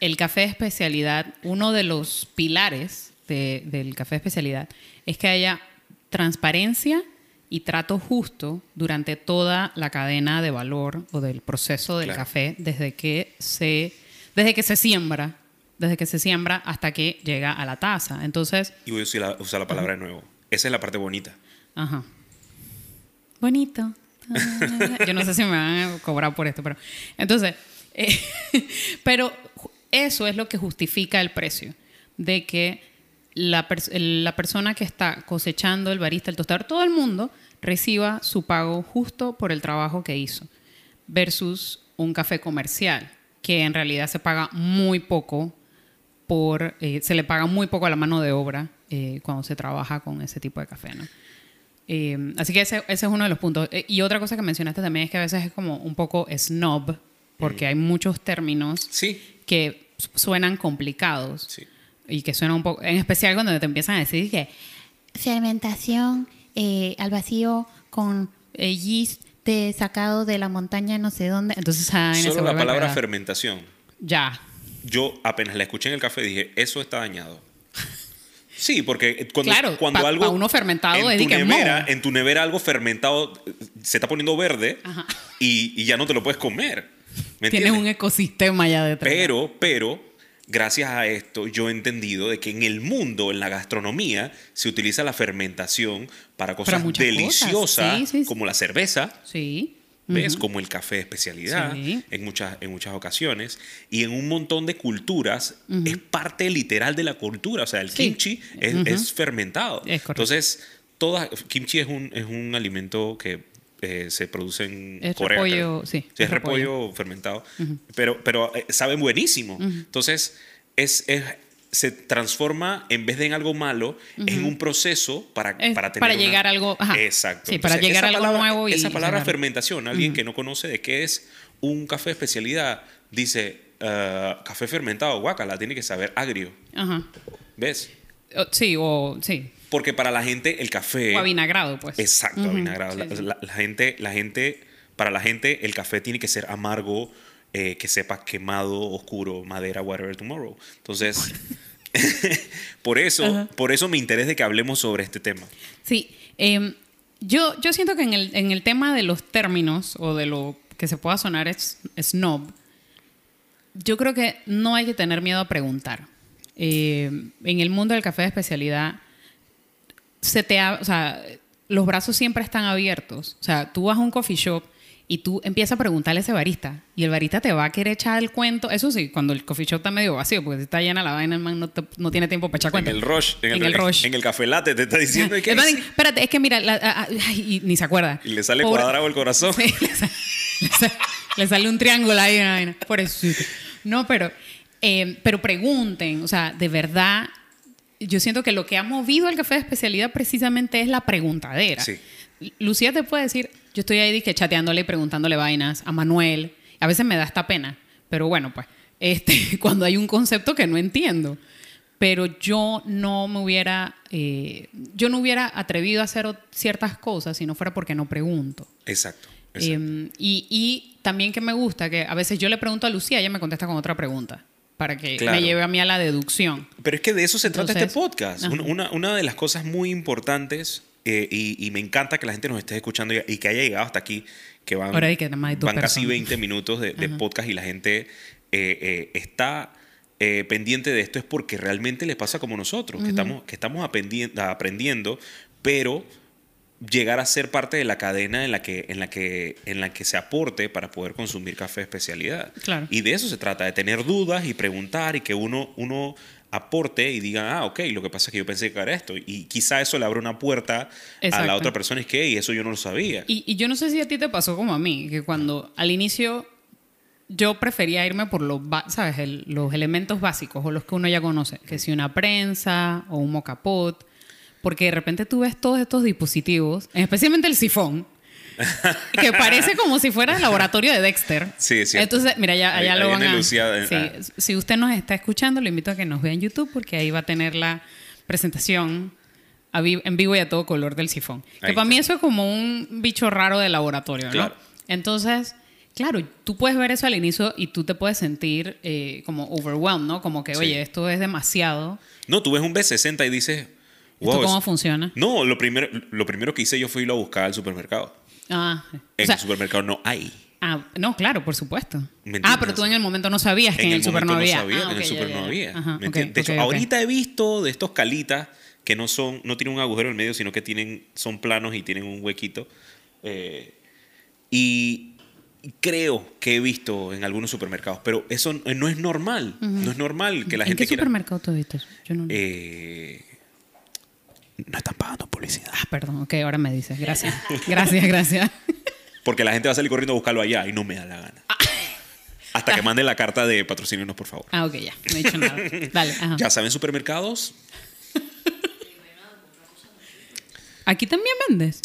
el 0.00 0.16
café 0.16 0.40
de 0.40 0.46
especialidad, 0.46 1.34
uno 1.42 1.72
de 1.72 1.82
los 1.84 2.26
pilares 2.34 3.12
de- 3.28 3.62
del 3.66 3.94
café 3.94 4.14
de 4.14 4.18
especialidad 4.18 4.68
es 5.06 5.16
que 5.18 5.28
haya 5.28 5.60
transparencia 6.10 7.02
y 7.50 7.60
trato 7.60 7.98
justo 7.98 8.62
durante 8.74 9.16
toda 9.16 9.72
la 9.76 9.90
cadena 9.90 10.42
de 10.42 10.50
valor 10.50 11.06
o 11.12 11.20
del 11.20 11.40
proceso 11.40 11.98
del 11.98 12.08
Claro. 12.08 12.20
café 12.20 12.54
desde 12.58 12.94
que 12.94 13.34
se 13.38 13.92
desde 14.34 14.54
que 14.54 14.62
se 14.62 14.76
siembra 14.76 15.36
desde 15.78 15.96
que 15.96 16.06
se 16.06 16.18
siembra 16.18 16.56
hasta 16.64 16.92
que 16.92 17.20
llega 17.24 17.52
a 17.52 17.64
la 17.66 17.76
taza 17.76 18.24
entonces 18.24 18.72
Y 18.86 18.90
voy 18.92 19.00
a 19.00 19.02
usar 19.04 19.20
la, 19.20 19.36
usar 19.38 19.60
la 19.60 19.66
palabra 19.66 19.92
de 19.94 19.98
nuevo. 20.00 20.22
Esa 20.50 20.68
es 20.68 20.72
la 20.72 20.80
parte 20.80 20.98
bonita. 20.98 21.34
Ajá. 21.74 22.02
Bonito. 23.40 23.92
Yo 25.06 25.12
no 25.14 25.24
sé 25.24 25.34
si 25.34 25.42
me 25.42 25.50
van 25.50 25.78
a 25.94 25.98
cobrar 25.98 26.34
por 26.34 26.46
esto, 26.46 26.62
pero. 26.62 26.76
Entonces, 27.18 27.54
eh, 27.92 28.18
pero 29.02 29.32
eso 30.04 30.26
es 30.26 30.36
lo 30.36 30.48
que 30.48 30.58
justifica 30.58 31.20
el 31.20 31.30
precio. 31.30 31.74
De 32.16 32.44
que 32.46 32.82
la, 33.34 33.68
pers- 33.68 33.90
la 33.98 34.36
persona 34.36 34.74
que 34.74 34.84
está 34.84 35.22
cosechando, 35.26 35.90
el 35.92 35.98
barista, 35.98 36.30
el 36.30 36.36
tostador, 36.36 36.64
todo 36.64 36.82
el 36.84 36.90
mundo 36.90 37.30
reciba 37.62 38.20
su 38.22 38.42
pago 38.42 38.82
justo 38.82 39.36
por 39.38 39.50
el 39.52 39.60
trabajo 39.60 40.04
que 40.04 40.16
hizo. 40.16 40.46
Versus 41.06 41.80
un 41.96 42.12
café 42.12 42.40
comercial, 42.40 43.10
que 43.42 43.62
en 43.62 43.74
realidad 43.74 44.06
se 44.08 44.18
paga 44.18 44.48
muy 44.52 45.00
poco 45.00 45.54
por. 46.26 46.74
eh, 46.80 47.00
se 47.02 47.14
le 47.14 47.24
paga 47.24 47.46
muy 47.46 47.66
poco 47.66 47.86
a 47.86 47.90
la 47.90 47.96
mano 47.96 48.20
de 48.20 48.32
obra 48.32 48.68
eh, 48.90 49.20
cuando 49.22 49.42
se 49.42 49.54
trabaja 49.56 50.00
con 50.00 50.22
ese 50.22 50.40
tipo 50.40 50.60
de 50.60 50.66
café, 50.66 50.94
¿no? 50.94 51.06
Eh, 51.86 52.32
así 52.38 52.52
que 52.54 52.62
ese, 52.62 52.78
ese 52.88 53.06
es 53.06 53.12
uno 53.12 53.24
de 53.24 53.30
los 53.30 53.38
puntos. 53.38 53.68
Y 53.88 54.00
otra 54.00 54.18
cosa 54.18 54.36
que 54.36 54.42
mencionaste 54.42 54.80
también 54.80 55.04
es 55.04 55.10
que 55.10 55.18
a 55.18 55.20
veces 55.20 55.44
es 55.44 55.52
como 55.52 55.76
un 55.76 55.94
poco 55.94 56.26
snob, 56.36 56.96
porque 57.36 57.66
hay 57.66 57.74
muchos 57.74 58.20
términos 58.20 58.86
Sí, 58.90 59.20
que 59.44 59.83
suenan 60.14 60.56
complicados 60.56 61.46
sí. 61.48 61.66
y 62.08 62.22
que 62.22 62.34
suenan 62.34 62.56
un 62.56 62.62
poco, 62.62 62.82
en 62.82 62.96
especial 62.96 63.34
cuando 63.34 63.58
te 63.58 63.64
empiezan 63.66 63.96
a 63.96 63.98
decir 64.00 64.30
que 64.30 64.48
fermentación 65.14 66.28
eh, 66.54 66.94
al 66.98 67.10
vacío 67.10 67.66
con 67.90 68.30
eh, 68.54 68.76
yeast 68.76 69.22
de 69.44 69.74
sacado 69.76 70.24
de 70.24 70.38
la 70.38 70.48
montaña 70.48 70.98
no 70.98 71.10
sé 71.10 71.28
dónde. 71.28 71.54
entonces 71.56 71.88
ah, 71.92 72.12
Solo 72.14 72.42
la 72.42 72.56
palabra 72.56 72.88
fermentación. 72.90 73.60
Ya. 74.00 74.40
Yo 74.84 75.14
apenas 75.22 75.54
la 75.56 75.62
escuché 75.64 75.88
en 75.88 75.94
el 75.94 76.00
café 76.00 76.22
dije, 76.22 76.52
eso 76.56 76.80
está 76.80 76.98
dañado. 76.98 77.40
Sí, 78.56 78.82
porque 78.82 79.26
cuando, 79.34 79.50
Claro, 79.50 79.76
cuando 79.76 80.00
pa- 80.00 80.08
algo... 80.08 80.24
pa 80.26 80.28
uno 80.28 80.48
fermentado 80.48 81.10
en 81.10 81.18
tu 81.18 81.28
nevera. 81.28 81.84
En 81.88 82.00
tu 82.00 82.12
nevera 82.12 82.42
algo 82.44 82.60
fermentado 82.60 83.32
eh, 83.46 83.52
se 83.82 83.96
está 83.96 84.06
poniendo 84.06 84.36
verde 84.36 84.78
y 85.40 85.84
ya 85.84 85.96
no 85.96 86.06
te 86.06 86.14
lo 86.14 86.22
puedes 86.22 86.38
comer. 86.38 86.93
¿Me 87.40 87.50
Tienes 87.50 87.72
un 87.72 87.86
ecosistema 87.86 88.68
ya 88.68 88.84
detrás. 88.84 89.12
Pero, 89.12 89.52
pero, 89.58 90.02
gracias 90.46 90.90
a 90.90 91.06
esto 91.06 91.46
yo 91.46 91.68
he 91.68 91.72
entendido 91.72 92.28
de 92.28 92.38
que 92.40 92.50
en 92.50 92.62
el 92.62 92.80
mundo, 92.80 93.30
en 93.30 93.40
la 93.40 93.48
gastronomía, 93.48 94.32
se 94.52 94.68
utiliza 94.68 95.02
la 95.04 95.12
fermentación 95.12 96.08
para 96.36 96.56
cosas 96.56 96.82
cosas. 96.82 96.98
deliciosas, 96.98 97.98
Sí, 98.00 98.06
sí, 98.06 98.18
sí. 98.20 98.24
como 98.24 98.46
la 98.46 98.54
cerveza, 98.54 99.12
Sí. 99.24 99.76
¿ves? 100.06 100.36
Como 100.36 100.58
el 100.60 100.68
café 100.68 100.96
de 100.96 101.00
especialidad, 101.02 101.72
Sí. 101.72 102.02
en, 102.10 102.24
muchas, 102.24 102.58
en 102.60 102.70
muchas 102.70 102.92
ocasiones. 102.94 103.58
Y 103.90 104.02
en 104.04 104.10
un 104.10 104.28
montón 104.28 104.66
de 104.66 104.76
culturas 104.76 105.54
es 105.86 105.96
parte 105.96 106.50
literal 106.50 106.94
de 106.94 107.04
la 107.04 107.14
cultura. 107.14 107.62
O 107.62 107.66
sea, 107.66 107.80
el 107.80 107.88
Sí. 107.90 107.96
kimchi 107.96 108.40
es, 108.60 109.12
fermentado. 109.14 109.82
Es. 109.86 110.02
Entonces, 110.06 110.62
todas, 110.98 111.28
kimchi 111.48 111.78
es 111.78 111.86
un, 111.86 112.10
es 112.14 112.26
un 112.26 112.54
alimento 112.54 113.16
que 113.18 113.44
eh, 113.84 114.10
se 114.10 114.26
produce 114.28 114.64
en 114.64 114.98
Es 115.02 115.14
Corea. 115.14 115.36
repollo, 115.38 115.54
creo. 115.80 115.86
sí, 115.86 115.98
es 116.14 116.20
es 116.20 116.30
repollo, 116.30 116.92
fermentado. 116.92 117.44
Pero, 117.94 118.22
pero 118.24 118.54
eh, 118.56 118.66
saben 118.70 118.98
buenísimo. 119.00 119.58
Entonces, 119.60 120.38
es, 120.76 121.04
es- 121.08 121.22
se 121.70 121.90
transforma, 121.90 122.86
en 122.88 123.04
vez 123.04 123.18
de 123.18 123.26
en 123.26 123.32
algo 123.32 123.52
malo, 123.52 123.98
en 124.16 124.44
un 124.44 124.58
proceso 124.58 125.26
para, 125.34 125.56
Es 125.58 125.74
para 125.74 125.90
tener 125.90 126.00
para 126.00 126.14
una- 126.14 126.22
llegar 126.22 126.46
a 126.46 126.50
algo- 126.50 126.76
ajá. 126.78 126.96
Exacto. 127.00 127.50
Sí, 127.50 127.58
para 127.58 127.78
llegar 127.78 128.04
a 128.04 128.08
algo 128.08 128.20
palabra- 128.20 128.38
nuevo 128.38 128.68
y 128.68 128.74
Esa 128.74 128.90
palabra 128.90 129.24
fermentación, 129.24 129.88
alguien 129.88 130.12
que 130.12 130.22
no 130.22 130.34
conoce 130.34 130.68
de 130.68 130.80
qué 130.80 131.02
es 131.02 131.28
un 131.60 131.88
café 131.88 132.10
de 132.10 132.12
especialidad, 132.12 132.82
dice, 133.10 133.60
ah, 133.80 134.42
café 134.44 134.68
fermentado, 134.68 135.20
guacala, 135.20 135.58
tiene 135.58 135.74
que 135.74 135.82
saber 135.82 136.12
agrio. 136.14 136.52
Ajá. 136.76 137.02
¿Ves? 137.56 137.90
Sí, 138.52 138.76
o 138.78 139.18
sí. 139.20 139.50
Porque 139.74 139.92
para 139.92 140.12
la 140.12 140.22
gente 140.22 140.62
el 140.62 140.70
café... 140.70 141.16
O 141.16 141.18
avinagrado, 141.18 141.80
pues. 141.80 141.98
Exacto, 141.98 142.42
Ujú, 142.42 142.50
avinagrado. 142.50 142.96
La, 142.96 143.08
sí, 143.08 143.16
sí. 143.16 143.22
la- 143.24 143.38
la 143.42 143.52
gente, 143.54 143.96
la 143.98 144.12
gente, 144.12 144.60
para 144.94 145.10
la 145.10 145.18
gente 145.18 145.66
el 145.66 145.74
café 145.74 146.00
tiene 146.00 146.20
que 146.20 146.28
ser 146.28 146.46
amargo, 146.48 147.10
eh, 147.52 147.76
que 147.76 147.88
sepa 147.88 148.24
quemado, 148.24 148.80
oscuro, 148.92 149.42
madera, 149.42 149.82
whatever 149.82 150.14
tomorrow. 150.14 150.56
Entonces, 150.76 151.32
por 152.82 153.00
eso, 153.00 153.48
por 153.56 153.72
eso 153.72 153.88
mi 153.88 153.98
interés 153.98 154.28
de 154.28 154.36
que 154.36 154.44
hablemos 154.44 154.78
sobre 154.78 155.02
este 155.02 155.18
tema. 155.18 155.42
Sí, 155.82 156.08
em, 156.38 156.74
yo, 157.18 157.60
yo 157.60 157.72
siento 157.72 157.96
que 157.96 158.02
en 158.02 158.12
el, 158.14 158.30
en 158.34 158.52
el 158.52 158.62
tema 158.62 158.94
de 158.94 159.02
los 159.02 159.24
términos 159.24 159.96
o 159.98 160.14
de 160.14 160.26
lo 160.26 160.56
que 160.76 160.86
se 160.86 160.98
pueda 160.98 161.18
sonar 161.18 161.48
es, 161.48 161.78
snob, 162.00 162.48
yo 163.74 163.96
creo 163.96 164.14
que 164.14 164.36
no 164.46 164.76
hay 164.76 164.86
que 164.86 164.94
tener 164.94 165.20
miedo 165.20 165.40
a 165.40 165.48
preguntar. 165.48 166.06
Eh, 166.56 167.10
en 167.42 167.58
el 167.58 167.70
mundo 167.70 167.94
del 167.94 168.04
café 168.04 168.22
de 168.22 168.28
especialidad, 168.28 169.00
se 170.24 170.42
te 170.42 170.58
ha- 170.58 170.78
o 170.80 170.84
sea, 170.84 171.22
los 171.68 171.86
brazos 171.86 172.16
siempre 172.16 172.42
están 172.42 172.64
abiertos. 172.64 173.36
O 173.40 173.44
sea, 173.44 173.72
tú 173.72 173.84
vas 173.84 173.96
a 173.96 174.00
un 174.00 174.10
coffee 174.10 174.36
shop 174.36 174.62
y 175.06 175.18
tú 175.18 175.40
empiezas 175.44 175.72
a 175.72 175.76
preguntarle 175.76 176.20
a 176.20 176.22
ese 176.22 176.32
barista 176.32 176.82
y 176.96 177.04
el 177.04 177.10
barista 177.10 177.40
te 177.42 177.52
va 177.52 177.64
a 177.66 177.70
querer 177.72 177.92
echar 177.92 178.22
el 178.22 178.30
cuento. 178.30 178.70
Eso 178.70 178.90
sí, 178.90 179.10
cuando 179.10 179.32
el 179.34 179.44
coffee 179.44 179.66
shop 179.66 179.76
está 179.80 179.90
medio 179.90 180.14
vacío, 180.14 180.42
porque 180.42 180.58
si 180.58 180.62
está 180.64 180.80
llena 180.80 181.02
la 181.02 181.12
vaina, 181.12 181.34
el 181.36 181.42
man 181.42 181.60
no, 181.60 181.68
te- 181.68 181.84
no 181.98 182.10
tiene 182.10 182.26
tiempo 182.26 182.48
para 182.48 182.56
echar 182.56 182.68
En 182.70 182.72
cuenta. 182.72 182.90
el 182.90 183.02
rush, 183.02 183.34
en 183.42 183.50
el, 183.52 183.56
En 183.58 183.64
el 183.64 183.74
rush. 183.74 184.06
en 184.06 184.14
el 184.14 184.22
café 184.22 184.46
latte 184.46 184.74
te 184.74 184.84
está 184.84 184.96
diciendo 184.98 185.36
que 185.42 185.50
espérate, 185.52 186.22
es 186.24 186.30
que 186.30 186.40
mira, 186.40 186.58
la- 186.60 187.06
ay, 187.08 187.44
y 187.46 187.60
ni 187.66 187.76
se 187.76 187.84
acuerda. 187.84 188.20
y 188.24 188.30
le 188.30 188.42
sale 188.42 188.62
Pobre- 188.64 188.80
cuadrado 188.82 189.06
el 189.06 189.12
corazón. 189.14 189.52
Sí, 189.52 189.62
le, 190.60 190.68
sa- 190.68 190.92
le 191.36 191.46
sale 191.46 191.68
un 191.68 191.76
triángulo 191.78 192.18
ahí. 192.18 192.38
una 192.38 192.52
vaina. 192.54 192.76
Por 192.86 193.00
eso. 193.00 193.26
No, 193.84 194.06
pero, 194.06 194.32
eh, 194.80 195.18
pero 195.22 195.40
pregunten, 195.42 196.22
o 196.22 196.28
sea, 196.28 196.52
de 196.52 196.68
verdad, 196.68 197.28
yo 198.06 198.20
siento 198.20 198.42
que 198.42 198.52
lo 198.52 198.66
que 198.66 198.76
ha 198.76 198.82
movido 198.82 199.28
al 199.28 199.36
café 199.36 199.54
de 199.54 199.60
especialidad 199.60 200.12
precisamente 200.12 200.80
es 200.80 200.88
la 200.88 201.02
preguntadera. 201.02 201.82
Sí. 201.82 201.98
Lucía 202.58 202.92
te 202.92 203.02
puede 203.02 203.24
decir, 203.24 203.50
yo 203.74 203.80
estoy 203.80 203.98
ahí 203.98 204.12
dizque, 204.12 204.34
chateándole 204.34 204.82
y 204.82 204.84
preguntándole 204.84 205.36
vainas 205.36 205.82
a 205.86 205.92
Manuel. 205.92 206.54
A 206.80 206.86
veces 206.86 207.06
me 207.06 207.16
da 207.16 207.24
esta 207.24 207.46
pena, 207.46 207.78
pero 208.08 208.28
bueno, 208.28 208.52
pues, 208.52 208.66
este, 209.00 209.58
cuando 209.58 209.84
hay 209.84 209.96
un 209.96 210.06
concepto 210.06 210.54
que 210.54 210.66
no 210.66 210.76
entiendo. 210.76 211.38
Pero 211.98 212.26
yo 212.38 212.82
no 212.86 213.28
me 213.28 213.38
hubiera, 213.38 213.94
eh, 214.10 214.68
yo 214.94 215.08
no 215.08 215.18
hubiera 215.18 215.50
atrevido 215.54 216.00
a 216.00 216.04
hacer 216.04 216.26
ciertas 216.50 216.98
cosas 216.98 217.36
si 217.36 217.46
no 217.46 217.54
fuera 217.54 217.72
porque 217.72 217.94
no 217.94 218.08
pregunto. 218.08 218.66
Exacto. 218.84 219.28
exacto. 219.54 219.84
Eh, 219.84 220.10
y, 220.18 220.46
y 220.50 220.98
también 221.02 221.32
que 221.32 221.40
me 221.40 221.52
gusta 221.52 221.88
que 221.88 222.02
a 222.02 222.14
veces 222.14 222.38
yo 222.38 222.48
le 222.48 222.58
pregunto 222.58 222.86
a 222.86 222.90
Lucía, 222.90 223.20
ella 223.20 223.30
me 223.30 223.38
contesta 223.38 223.66
con 223.66 223.76
otra 223.76 223.96
pregunta 223.96 224.44
para 224.76 224.96
que 224.96 225.16
Claro. 225.16 225.36
me 225.40 225.46
lleve 225.46 225.62
a 225.62 225.68
mí 225.68 225.80
a 225.80 225.84
la 225.84 225.98
deducción. 225.98 226.66
Pero 226.82 226.96
es 226.96 227.00
que 227.00 227.12
de 227.14 227.24
eso 227.24 227.38
se 227.38 227.50
trata 227.50 227.72
Entonces, 227.72 227.88
este 227.88 227.94
podcast. 228.00 228.44
ajá. 228.44 228.54
Una, 228.92 229.14
de 229.16 229.22
las 229.22 229.34
cosas 229.34 229.64
muy 229.64 229.90
importantes, 229.90 230.82
eh, 231.04 231.28
y, 231.30 231.64
y 231.64 231.70
me 231.70 231.80
encanta 231.80 232.18
que 232.18 232.26
la 232.26 232.32
gente 232.32 232.48
nos 232.48 232.58
esté 232.58 232.76
escuchando 232.76 233.14
y, 233.14 233.22
y 233.28 233.38
que 233.38 233.48
haya 233.48 233.62
llegado 233.62 233.84
hasta 233.84 233.98
aquí, 234.00 234.24
que 234.64 234.76
van, 234.76 234.94
Ahora 234.94 235.14
que 235.16 235.28
van 235.28 235.40
casi 235.76 236.00
personas. 236.00 236.06
20 236.08 236.36
minutos 236.38 236.80
de, 236.80 236.92
de 236.94 237.08
podcast 237.10 237.48
y 237.48 237.52
la 237.52 237.62
gente 237.62 238.06
eh, 238.52 238.78
eh, 238.80 239.10
está 239.14 239.72
pendiente 240.48 240.90
de 240.90 241.00
esto, 241.02 241.18
es 241.18 241.24
porque 241.24 241.58
realmente 241.58 242.06
les 242.06 242.16
pasa 242.16 242.38
como 242.38 242.56
nosotros, 242.56 243.02
que 243.02 243.10
estamos, 243.10 243.42
que 243.44 243.54
estamos 243.56 243.86
aprendi- 243.86 244.30
aprendiendo, 244.40 245.18
pero 245.60 246.02
llegar 246.90 247.20
a 247.20 247.26
ser 247.26 247.50
parte 247.50 247.76
de 247.76 247.84
la 247.84 247.98
cadena 247.98 248.44
en 248.44 248.50
la 248.50 248.62
que, 248.62 248.86
en 248.88 248.98
la 249.00 249.08
que, 249.08 249.56
en 249.64 249.80
la 249.80 249.92
que 249.92 250.04
se 250.04 250.16
aporte 250.16 250.68
para 250.68 250.90
poder 250.90 251.14
consumir 251.14 251.56
café 251.56 251.80
de 251.80 251.84
especialidad. 251.84 252.52
Claro. 252.62 252.86
Y 252.90 253.00
de 253.02 253.12
eso 253.12 253.28
se 253.28 253.36
trata, 253.36 253.64
de 253.64 253.72
tener 253.72 254.04
dudas 254.04 254.44
y 254.46 254.54
preguntar 254.54 255.16
y 255.16 255.20
que 255.20 255.34
uno, 255.34 255.70
uno 255.76 256.14
aporte 256.50 257.10
y 257.10 257.18
diga, 257.20 257.58
ah, 257.58 257.64
ok, 257.64 257.80
lo 257.90 258.00
que 258.00 258.10
pasa 258.10 258.28
es 258.28 258.32
que 258.32 258.38
yo 258.38 258.46
pensé 258.46 258.72
que 258.72 258.78
era 258.78 258.94
esto. 258.94 259.14
Y 259.16 259.44
quizá 259.44 259.80
eso 259.80 259.98
le 259.98 260.04
abre 260.04 260.20
una 260.20 260.38
puerta 260.38 260.82
a 260.82 260.88
Exacto. 261.20 261.46
la 261.46 261.56
otra 261.56 261.72
persona, 261.72 262.00
es 262.00 262.06
que, 262.06 262.28
y 262.28 262.36
eso 262.36 262.52
yo 262.52 262.62
no 262.62 262.70
lo 262.70 262.76
sabía. 262.76 263.24
Y, 263.26 263.42
y 263.46 263.56
yo 263.56 263.66
no 263.66 263.74
sé 263.74 263.90
si 263.90 264.00
a 264.00 264.06
ti 264.06 264.18
te 264.18 264.28
pasó 264.28 264.54
como 264.56 264.72
a 264.72 264.78
mí, 264.78 265.08
que 265.10 265.22
cuando 265.22 265.72
al 265.76 265.90
inicio 265.90 266.46
yo 267.28 267.58
prefería 267.58 268.06
irme 268.06 268.26
por 268.26 268.40
los, 268.42 268.60
¿sabes? 268.88 269.18
El- 269.18 269.44
los 269.48 269.72
elementos 269.74 270.20
básicos 270.20 270.64
o 270.64 270.70
los 270.70 270.84
que 270.84 270.94
uno 270.94 271.08
ya 271.08 271.20
conoce, 271.20 271.58
que 271.66 271.78
si 271.80 271.90
una 271.90 272.14
prensa 272.14 273.04
o 273.08 273.16
un 273.16 273.32
mocapot, 273.32 274.06
porque 274.64 274.86
de 274.86 274.90
repente 274.90 275.24
tú 275.26 275.40
ves 275.40 275.56
todos 275.56 275.78
estos 275.78 276.02
dispositivos, 276.02 276.88
especialmente 276.94 277.46
el 277.46 277.54
sifón, 277.54 278.04
que 279.20 279.32
parece 279.32 279.76
como 279.76 279.98
si 280.00 280.10
fuera 280.10 280.34
el 280.36 280.42
laboratorio 280.42 280.92
de 280.92 281.00
Dexter. 281.00 281.48
Sí, 281.58 281.86
cierto. 281.86 282.16
Entonces, 282.16 282.38
mira, 282.38 282.56
ya, 282.56 282.76
allá 282.76 282.96
lo 282.96 283.08
van 283.10 283.22
a... 283.22 283.34
Lucía, 283.34 283.78
eh, 283.78 283.86
sí, 283.88 283.94
ah. 283.94 284.32
si 284.36 284.56
usted 284.56 284.76
nos 284.76 284.90
está 284.92 285.14
escuchando, 285.14 285.60
lo 285.60 285.68
invito 285.68 285.90
a 285.92 285.96
que 285.96 286.04
nos 286.04 286.20
vea 286.22 286.32
en 286.32 286.40
YouTube 286.40 286.68
porque 286.72 286.96
ahí 286.96 287.10
va 287.12 287.20
a 287.20 287.22
tener 287.24 287.54
la 287.54 287.82
presentación 288.26 289.12
a 289.72 289.80
vi- 289.80 290.00
en 290.04 290.16
vivo 290.16 290.34
y 290.36 290.38
a 290.38 290.48
todo 290.48 290.66
color 290.66 290.94
del 290.94 291.08
sifón. 291.08 291.42
Que 291.60 291.66
Ahí 291.68 291.72
para 291.74 291.84
mí 291.84 291.98
eso 291.98 292.14
es 292.14 292.20
como 292.20 292.52
un 292.52 292.88
bicho 293.02 293.28
raro 293.30 293.58
de 293.58 293.68
laboratorio, 293.68 294.26
¿no? 294.26 294.32
Claro. 294.32 294.54
Entonces, 294.86 295.54
claro, 295.96 296.24
tú 296.44 296.56
puedes 296.56 296.78
ver 296.78 296.90
eso 296.92 297.06
al 297.08 297.14
inicio 297.16 297.54
y 297.56 297.68
tú 297.68 297.84
te 297.84 297.94
puedes 297.96 298.18
sentir 298.18 298.78
eh, 298.84 299.22
como 299.26 299.44
overwhelmed, 299.48 300.06
¿no? 300.06 300.22
Como 300.22 300.44
que, 300.44 300.54
Sí. 300.54 300.60
oye, 300.60 300.80
esto 300.80 301.08
es 301.08 301.18
demasiado. 301.18 301.98
No, 302.28 302.42
tú 302.42 302.52
ves 302.52 302.62
un 302.62 302.72
B60 302.74 303.26
y 303.26 303.30
dices, 303.30 303.66
¿Esto 304.24 304.36
wow. 304.38 304.42
cómo 304.46 304.58
es- 304.58 304.64
funciona? 304.64 305.12
No, 305.14 305.44
lo 305.44 305.56
primero, 305.58 305.88
lo 306.10 306.26
primero 306.26 306.52
que 306.54 306.62
hice 306.62 306.78
yo 306.78 306.88
fue 306.88 307.02
irlo 307.02 307.14
a 307.14 307.16
buscar 307.16 307.44
al 307.44 307.54
supermercado. 307.54 308.14
Ah, 308.50 308.84
o 308.92 308.96
En 309.16 309.26
sea, 309.26 309.34
el 309.36 309.40
supermercado 309.40 309.82
no 309.82 310.00
hay. 310.04 310.32
ah, 310.60 310.84
no, 310.98 311.14
claro, 311.16 311.44
por 311.44 311.54
supuesto. 311.54 312.02
¿Me 312.24 312.40
Ah, 312.42 312.56
pero 312.60 312.74
tú 312.74 312.84
en 312.84 312.92
el 312.92 313.00
momento 313.00 313.30
no 313.30 313.38
sabías 313.38 313.76
que 313.76 313.82
en, 313.84 313.92
el, 313.92 314.02
super 314.04 314.26
no 314.26 314.34
había. 314.34 314.58
sabía 314.58 314.78
Ah, 314.78 314.90
en 314.90 314.96
el 314.96 315.02
ok, 315.02 315.04
super 315.08 315.28
ya, 315.28 315.34
no 315.40 315.44
había. 315.46 315.72
De 316.32 316.40
hecho, 316.40 316.60
ahorita 316.60 317.00
he 317.00 317.06
visto 317.06 317.62
de 317.62 317.70
estos 317.70 317.90
calitas 317.92 318.48
que 318.84 318.96
no 318.96 319.08
son, 319.08 319.40
no 319.44 319.56
tienen 319.56 319.74
un 319.76 319.80
agujero 319.80 320.08
en 320.10 320.12
el 320.12 320.16
medio, 320.18 320.34
sino 320.34 320.52
que 320.52 320.60
tienen, 320.62 321.04
son 321.14 321.38
planos 321.38 321.74
y 321.74 321.82
tienen 321.82 322.04
un 322.04 322.22
huequito. 322.22 322.68
Eh, 323.22 323.72
y 324.50 325.14
creo 325.80 326.34
que 326.40 326.56
he 326.56 326.60
visto 326.60 327.14
en 327.14 327.24
algunos 327.24 327.50
supermercados, 327.50 328.00
pero 328.04 328.26
eso 328.28 328.52
no 328.52 328.88
es 328.88 328.98
normal. 328.98 329.56
No 329.60 329.90
es 329.90 329.96
normal 329.96 330.46
que 330.46 330.58
la 330.58 330.64
¿En 330.64 330.68
gente 330.68 330.84
qué 330.84 330.88
quiera. 330.88 331.00
supermercado 331.02 331.40
tú 331.40 331.52
viste? 331.54 331.80
Yo 332.04 332.14
no... 332.14 332.26
Eh, 332.28 333.24
no 334.56 334.78
están 334.78 334.94
pagando 334.94 335.26
publicidad. 335.26 335.70
Ah, 335.72 335.84
perdón, 335.90 336.22
ok, 336.22 336.34
ahora 336.44 336.58
me 336.58 336.72
dices. 336.72 336.98
Gracias. 336.98 337.34
Gracias, 337.66 338.06
gracias. 338.06 338.50
Porque 339.24 339.42
la 339.44 339.52
gente 339.52 339.68
va 339.68 339.72
a 339.72 339.74
salir 339.74 339.88
corriendo 339.88 340.12
a 340.12 340.14
buscarlo 340.14 340.40
allá 340.40 340.66
y 340.66 340.72
no 340.72 340.84
me 340.84 340.94
da 340.96 341.06
la 341.06 341.16
gana. 341.16 341.44
Hasta 342.52 342.74
que 342.74 342.82
mande 342.82 343.02
la 343.02 343.16
carta 343.16 343.46
de 343.46 343.64
patrocínenos, 343.64 344.14
por 344.14 344.28
favor. 344.28 344.46
Ah, 344.52 344.64
ok, 344.64 344.74
ya. 344.74 344.94
No 345.10 345.18
he 345.18 345.22
dicho 345.22 345.38
nada. 345.38 345.56
Dale, 345.92 346.12
ajá. 346.12 346.36
Ya 346.38 346.50
saben, 346.50 346.70
supermercados. 346.70 347.54
¿Aquí 350.84 351.06
también 351.06 351.34
vendes? 351.48 351.80